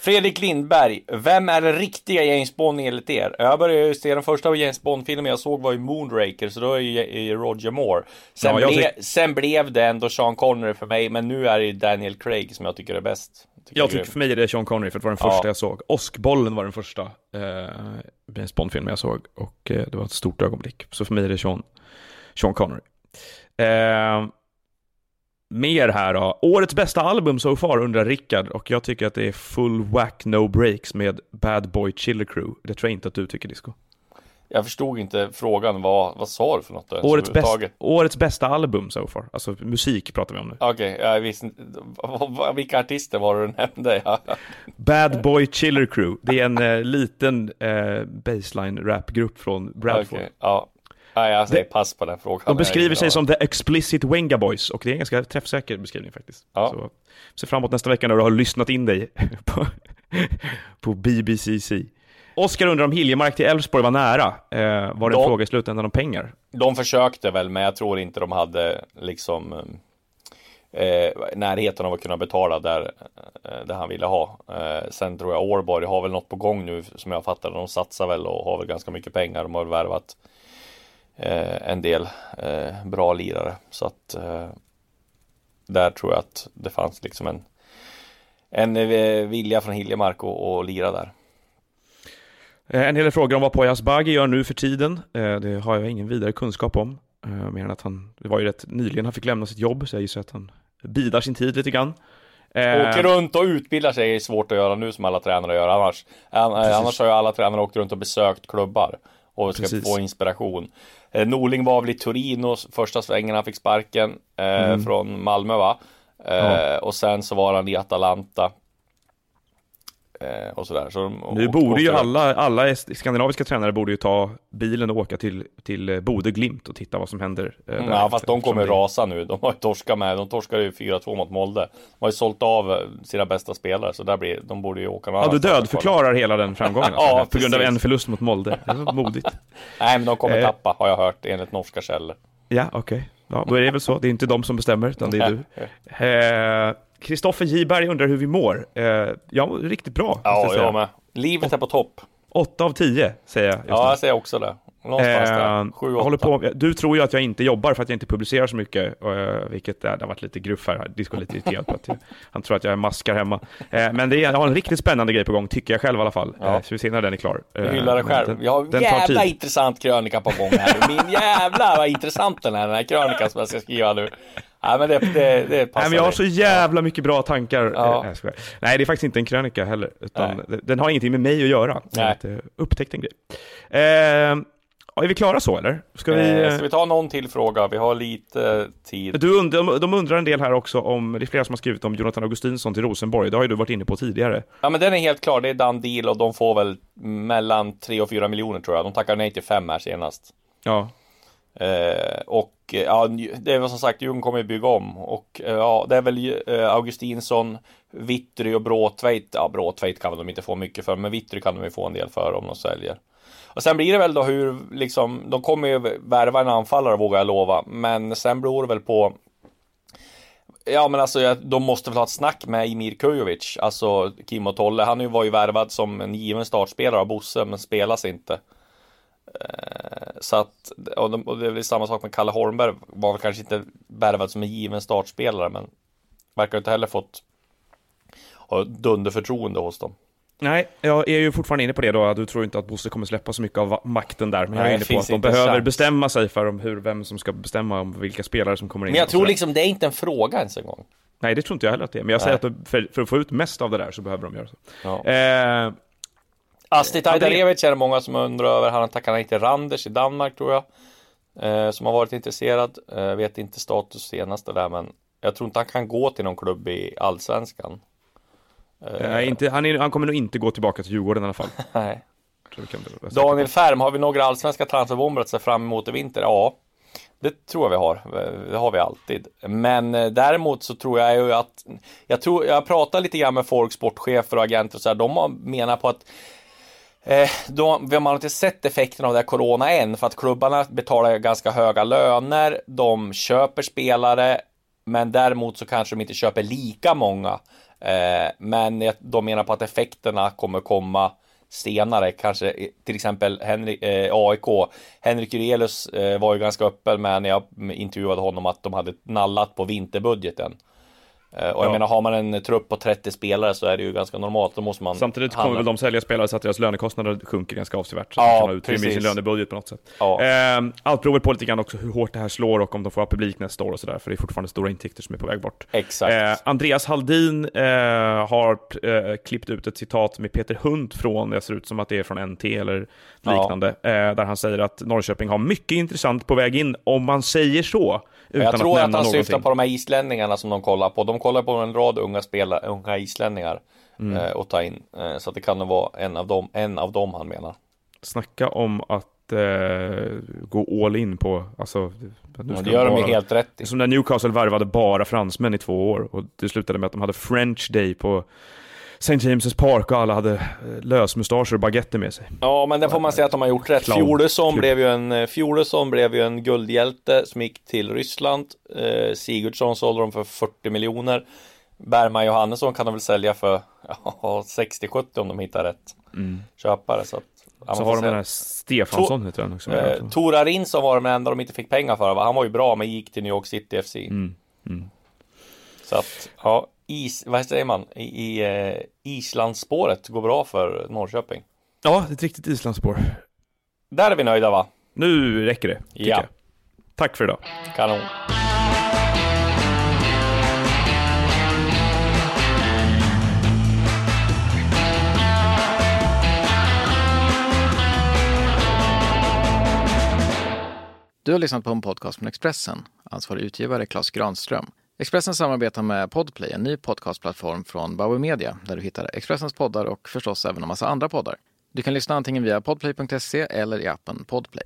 [0.00, 3.36] Fredrik Lindberg, vem är den riktiga James Bond enligt er?
[3.38, 6.72] Jag började ju se den första James Bond-filmen jag såg var ju Moonraker, så då
[6.72, 8.04] är ju Roger Moore.
[8.34, 11.64] Sen, ja, ble, sen blev det ändå Sean Connery för mig, men nu är det
[11.64, 13.48] ju Daniel Craig som jag tycker är bäst.
[13.66, 15.46] Tycker jag tycker för mig är det Sean Connery, för det var den första ja.
[15.46, 15.80] jag såg.
[15.88, 17.02] Åskbollen var den första
[17.34, 17.68] eh,
[18.34, 20.86] James Bond-filmen jag såg, och eh, det var ett stort ögonblick.
[20.90, 21.62] Så för mig är det Sean,
[22.34, 22.80] Sean Connery.
[23.56, 24.26] Eh,
[25.52, 26.38] mer här då.
[26.42, 30.24] Årets bästa album so far undrar Rickard och jag tycker att det är Full Whack
[30.24, 32.54] No Breaks med Bad Boy Chiller Crew.
[32.64, 33.72] Det tror jag inte att du tycker Disco.
[34.54, 36.92] Jag förstod inte frågan, vad, vad sa du för något?
[36.92, 40.56] Årets, bäst, årets bästa album so far, alltså musik pratar vi om nu.
[40.60, 41.80] Okej, okay, jag visste inte,
[42.54, 44.18] vilka artister var det du nämnde?
[44.76, 50.18] Bad Boy Chiller Crew, det är en eh, liten eh, baseline rapgrupp från Bradford.
[50.18, 50.71] Okay, ja.
[51.14, 52.42] Nej, jag säger pass på den frågan.
[52.46, 56.12] De beskriver sig som The Explicit Wenga Boys och det är en ganska träffsäker beskrivning
[56.12, 56.46] faktiskt.
[56.52, 56.70] Ja.
[56.70, 56.90] Så
[57.34, 59.10] se fram emot nästa vecka när du har lyssnat in dig
[59.44, 59.66] på,
[60.80, 61.72] på BBCC.
[62.34, 64.34] Oskar undrar om Hiljemark till Elfsborg var nära.
[64.50, 66.34] Eh, var det de, en fråga i slutändan om pengar?
[66.52, 69.52] De försökte väl, men jag tror inte de hade liksom
[70.72, 72.92] eh, närheten av att kunna betala där,
[73.44, 74.38] eh, han ville ha.
[74.48, 77.50] Eh, sen tror jag Årborg har väl något på gång nu som jag fattar.
[77.50, 79.42] De satsar väl och har väl ganska mycket pengar.
[79.42, 80.28] De har värvat eh,
[81.16, 82.08] en del
[82.38, 83.54] eh, bra lirare.
[83.70, 84.48] Så att eh,
[85.66, 87.44] där tror jag att det fanns liksom en,
[88.50, 91.12] en eh, vilja från Hiljemark att lira där.
[92.68, 95.00] Eh, en hel del frågor om vad Poya Asbaghi gör nu för tiden.
[95.12, 96.98] Eh, det har jag ingen vidare kunskap om.
[97.52, 99.96] Mer än att han, det var ju rätt nyligen han fick lämna sitt jobb, så
[99.96, 100.50] jag gissar att han
[100.82, 101.94] bidar sin tid lite grann.
[102.50, 106.06] Åker runt och utbildar sig är svårt att göra nu som alla tränare gör annars.
[106.30, 108.98] Annars har ju alla tränare åkt runt och besökt klubbar
[109.34, 109.84] och ska Precis.
[109.84, 110.70] få inspiration.
[111.12, 114.84] Eh, Norling var väl i Torino första svängen han fick sparken eh, mm.
[114.84, 115.78] från Malmö va?
[116.24, 116.78] Eh, ja.
[116.78, 118.52] Och sen så var han i Atalanta.
[120.22, 120.90] Eh, och sådär.
[120.90, 125.46] Så nu borde ju alla, alla skandinaviska tränare borde ju ta bilen och åka till,
[125.62, 127.56] till eh, Bode Glimt och titta vad som händer.
[127.68, 129.24] Eh, mm, ja, fast de kommer rasa nu.
[129.24, 130.16] De har ju torskat med.
[130.16, 131.68] De torskade ju 4-2 mot Molde.
[131.72, 135.10] De har ju sålt av sina bästa spelare, så där blir, de borde ju åka
[135.10, 138.20] någon Ja, du dödförklarar hela den framgången alltså, ja, På grund av en förlust mot
[138.20, 138.58] Molde.
[138.66, 139.28] Det var modigt.
[139.80, 142.16] Nej, men de kommer tappa, har jag hört, enligt norska källor.
[142.48, 142.96] Ja, okej.
[142.96, 143.08] Okay.
[143.26, 143.98] Ja, då är det väl så.
[143.98, 145.30] Det är inte de som bestämmer, utan det är
[145.98, 146.06] du.
[146.06, 148.66] Eh, Kristoffer Giberg undrar hur vi mår.
[148.74, 148.84] Eh,
[149.30, 150.20] ja, riktigt bra.
[150.24, 150.88] Ja, jag, jag med.
[151.14, 152.00] Livet är på topp.
[152.30, 153.58] 8 av 10 säger jag.
[153.68, 154.56] Ja, jag säger också det.
[154.84, 155.72] Någonstans eh, där.
[155.72, 158.46] 7, håller på, du tror ju att jag inte jobbar för att jag inte publicerar
[158.46, 160.90] så mycket, uh, vilket är, det har varit lite gruff här.
[160.96, 161.96] Disco är lite irriterad på att jag,
[162.30, 163.36] han tror att jag är maskar hemma.
[163.36, 165.98] Uh, men det är, jag har en riktigt spännande grej på gång, tycker jag själv
[165.98, 166.34] i alla fall.
[166.40, 166.56] Ja.
[166.56, 167.42] Uh, så vi ser när den är klar.
[167.52, 168.44] Du hyllar dig själv.
[168.44, 170.88] Jag har en jävla intressant krönika på gång här.
[170.88, 174.08] Min jävla vad intressant den är, den här krönikan som jag ska skriva nu.
[174.64, 177.72] Nej men det, det, det passar Nej men jag har så jävla mycket bra tankar.
[177.74, 178.04] Ja.
[178.22, 179.90] Nej, Nej det är faktiskt inte en krönika heller.
[180.00, 181.82] Utan den har ingenting med mig att göra.
[181.90, 183.12] Jag har inte upptäckt en grej.
[183.70, 184.36] Eh,
[184.96, 185.82] är vi klara så eller?
[185.94, 187.68] Ska vi, eh, ska vi ta någon till fråga?
[187.68, 189.20] Vi har lite tid.
[189.20, 191.84] Du und de undrar en del här också om, det är flera som har skrivit
[191.84, 193.30] om Jonathan Augustinsson till Rosenborg.
[193.30, 194.42] Det har ju du varit inne på tidigare.
[194.60, 197.78] Ja men den är helt klar, det är done deal och de får väl mellan
[197.78, 198.86] 3 och 4 miljoner tror jag.
[198.86, 200.30] De tackar nej till 5 här senast.
[200.64, 200.88] Ja.
[201.54, 205.54] Eh, och ja, det är väl som sagt, Djurgården kommer ju bygga om och eh,
[205.54, 207.58] ja, det är väl eh, Augustinsson,
[207.90, 209.28] Vittry och Bråtveit.
[209.32, 211.92] Ja, Bråtveit kan de inte få mycket för, men Vittry kan de ju få en
[211.92, 212.98] del för om de säljer.
[213.54, 217.18] Och sen blir det väl då hur, liksom, de kommer ju värva en anfallare vågar
[217.18, 219.12] jag lova, men sen beror det väl på
[220.64, 224.56] Ja men alltså de måste väl ha ett snack med Emir Kujovic, alltså Kim och
[224.56, 224.82] Tolle.
[224.82, 228.40] Han var ju värvad som en given startspelare av Bosse, men spelas inte.
[229.40, 233.42] Eh, så att, och det är väl samma sak med Kalle Holmberg, var väl kanske
[233.42, 235.70] inte värvad som en given startspelare, men
[236.34, 237.22] verkar inte heller fått
[238.48, 239.94] ha dunderförtroende hos dem.
[240.42, 243.06] Nej, jag är ju fortfarande inne på det då, du tror inte att Bosse kommer
[243.06, 245.64] släppa så mycket av makten där, men jag är inne på att de behöver chans.
[245.64, 248.92] bestämma sig för hur, vem som ska bestämma om vilka spelare som kommer in.
[248.92, 250.84] Men jag tror liksom, det är inte en fråga ens en gång.
[251.20, 252.38] Nej, det tror inte jag heller att det är, men jag Nej.
[252.38, 254.46] säger att för, för, att få ut mest av det där så behöver de göra
[254.46, 254.56] så.
[254.84, 255.04] Ja.
[255.04, 255.72] Eh,
[256.68, 260.36] Asti Tajdarevic är det många som undrar över, han tackar nej till Randers i Danmark
[260.36, 260.64] tror jag.
[261.40, 265.58] Eh, som har varit intresserad, eh, vet inte status senaste där, men jag tror inte
[265.58, 267.80] han kan gå till någon klubb i Allsvenskan.
[268.86, 271.32] Eh, Nej, inte, han, är, han kommer nog inte gå tillbaka till Djurgården i alla
[271.32, 271.48] fall.
[271.72, 272.04] Nej.
[273.10, 276.20] Daniel Färm, har vi några allsvenska transferbomber att se fram emot i vinter?
[276.20, 276.56] Ja.
[277.20, 278.02] Det tror jag vi har.
[278.50, 279.28] Det har vi alltid.
[279.40, 281.64] Men eh, däremot så tror jag ju att
[282.06, 284.94] jag tror jag pratar lite grann med folk, sportchefer och agenter och så här.
[284.94, 286.04] De menar på att
[287.04, 290.64] Eh, då, vi har inte sett effekten av det här corona än för att klubbarna
[290.70, 292.60] betalar ganska höga löner.
[292.66, 294.40] De köper spelare,
[294.84, 297.40] men däremot så kanske de inte köper lika många.
[297.84, 301.12] Eh, men de menar på att effekterna kommer komma
[301.48, 302.54] senare, kanske
[302.84, 304.70] till exempel Henrik, eh, AIK.
[305.00, 308.94] Henrik Jurelius eh, var ju ganska öppen med när jag intervjuade honom att de hade
[309.02, 310.54] nallat på vinterbudgeten.
[311.36, 311.72] Eh, och jag ja.
[311.72, 314.54] menar, har man en trupp på 30 spelare så är det ju ganska normalt.
[314.54, 317.76] Då måste man Samtidigt kommer väl de sälja spelare så att deras lönekostnader sjunker ganska
[317.76, 318.14] avsevärt.
[318.14, 319.80] Så ja, att de kan utrymme i sin lönebudget på något sätt.
[319.98, 320.22] Ja.
[320.22, 322.90] Eh, allt beror på lite grann också hur hårt det här slår och om de
[322.90, 323.98] får ha publik nästa år och sådär.
[323.98, 325.66] För det är fortfarande stora intäkter som är på väg bort.
[325.70, 326.12] Exakt.
[326.12, 327.62] Eh, Andreas Haldin eh,
[328.28, 331.88] har eh, klippt ut ett citat med Peter Hunt från, det ser ut som att
[331.88, 332.86] det är från NT eller
[333.22, 337.22] liknande, eh, där han säger att Norrköping har mycket intressant på väg in, om man
[337.22, 338.02] säger så.
[338.32, 339.12] Jag tror att, att han någonting.
[339.12, 341.04] syftar på de här islänningarna som de kollar på.
[341.04, 343.60] De kollar på en rad unga spelare, unga islänningar
[343.98, 344.16] mm.
[344.16, 344.82] eh, och ta in.
[344.96, 347.54] Eh, så det kan nog vara en av dem, en av dem han menar.
[348.02, 350.10] Snacka om att eh,
[350.48, 351.92] gå all in på, alltså.
[352.38, 353.66] Nu ja, det gör de ju helt rätt i.
[353.66, 357.00] Som när Newcastle värvade bara fransmän i två år och det slutade med att de
[357.00, 358.24] hade French Day på
[359.02, 359.28] St.
[359.28, 360.40] James' Park och alla hade eh,
[360.82, 362.26] lösmustascher och baguetter med sig.
[362.40, 363.84] Ja, men det får man säga att de har gjort rätt.
[363.84, 368.46] Fjolesson blev ju en, eh, Fjolesson blev ju en guldhjälte som gick till Ryssland.
[368.76, 371.24] Eh, Sigurdsson sålde de för 40 miljoner.
[371.76, 373.60] Bergman Johannesson kan de väl sälja för
[374.04, 376.42] ja, 60-70 om de hittar rätt mm.
[376.56, 377.04] köpare.
[377.04, 379.72] Så, att, så har de den här Stefansson heter han också.
[379.72, 382.14] Eh, Tora Rinsson var den enda de inte fick pengar för.
[382.14, 382.24] Va?
[382.24, 383.96] Han var ju bra men gick till New York City FC.
[383.96, 384.34] Mm.
[384.66, 384.90] Mm.
[385.84, 391.42] Så att, ja, is, vad säger man, i, i eh, Islandsspåret går bra för Norrköping.
[391.82, 392.98] Ja, ett riktigt Islandsspår.
[393.90, 394.66] Där är vi nöjda va?
[394.94, 396.06] Nu räcker det, ja.
[396.06, 396.26] Jag.
[396.94, 397.38] Tack för idag.
[397.76, 398.00] Kanon.
[411.24, 412.88] Du har lyssnat på en podcast från Expressen.
[413.04, 414.70] Ansvarig utgivare Klas Granström.
[415.02, 419.84] Expressen samarbetar med Podplay, en ny podcastplattform från Bauer Media, där du hittar Expressens poddar
[419.84, 421.36] och förstås även en massa andra poddar.
[421.72, 424.64] Du kan lyssna antingen via podplay.se eller i appen Podplay.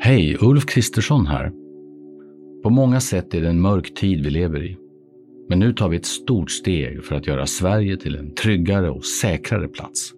[0.00, 1.52] Hej, Ulf Kristersson här.
[2.62, 4.76] På många sätt är det en mörk tid vi lever i.
[5.48, 9.04] Men nu tar vi ett stort steg för att göra Sverige till en tryggare och
[9.04, 10.17] säkrare plats.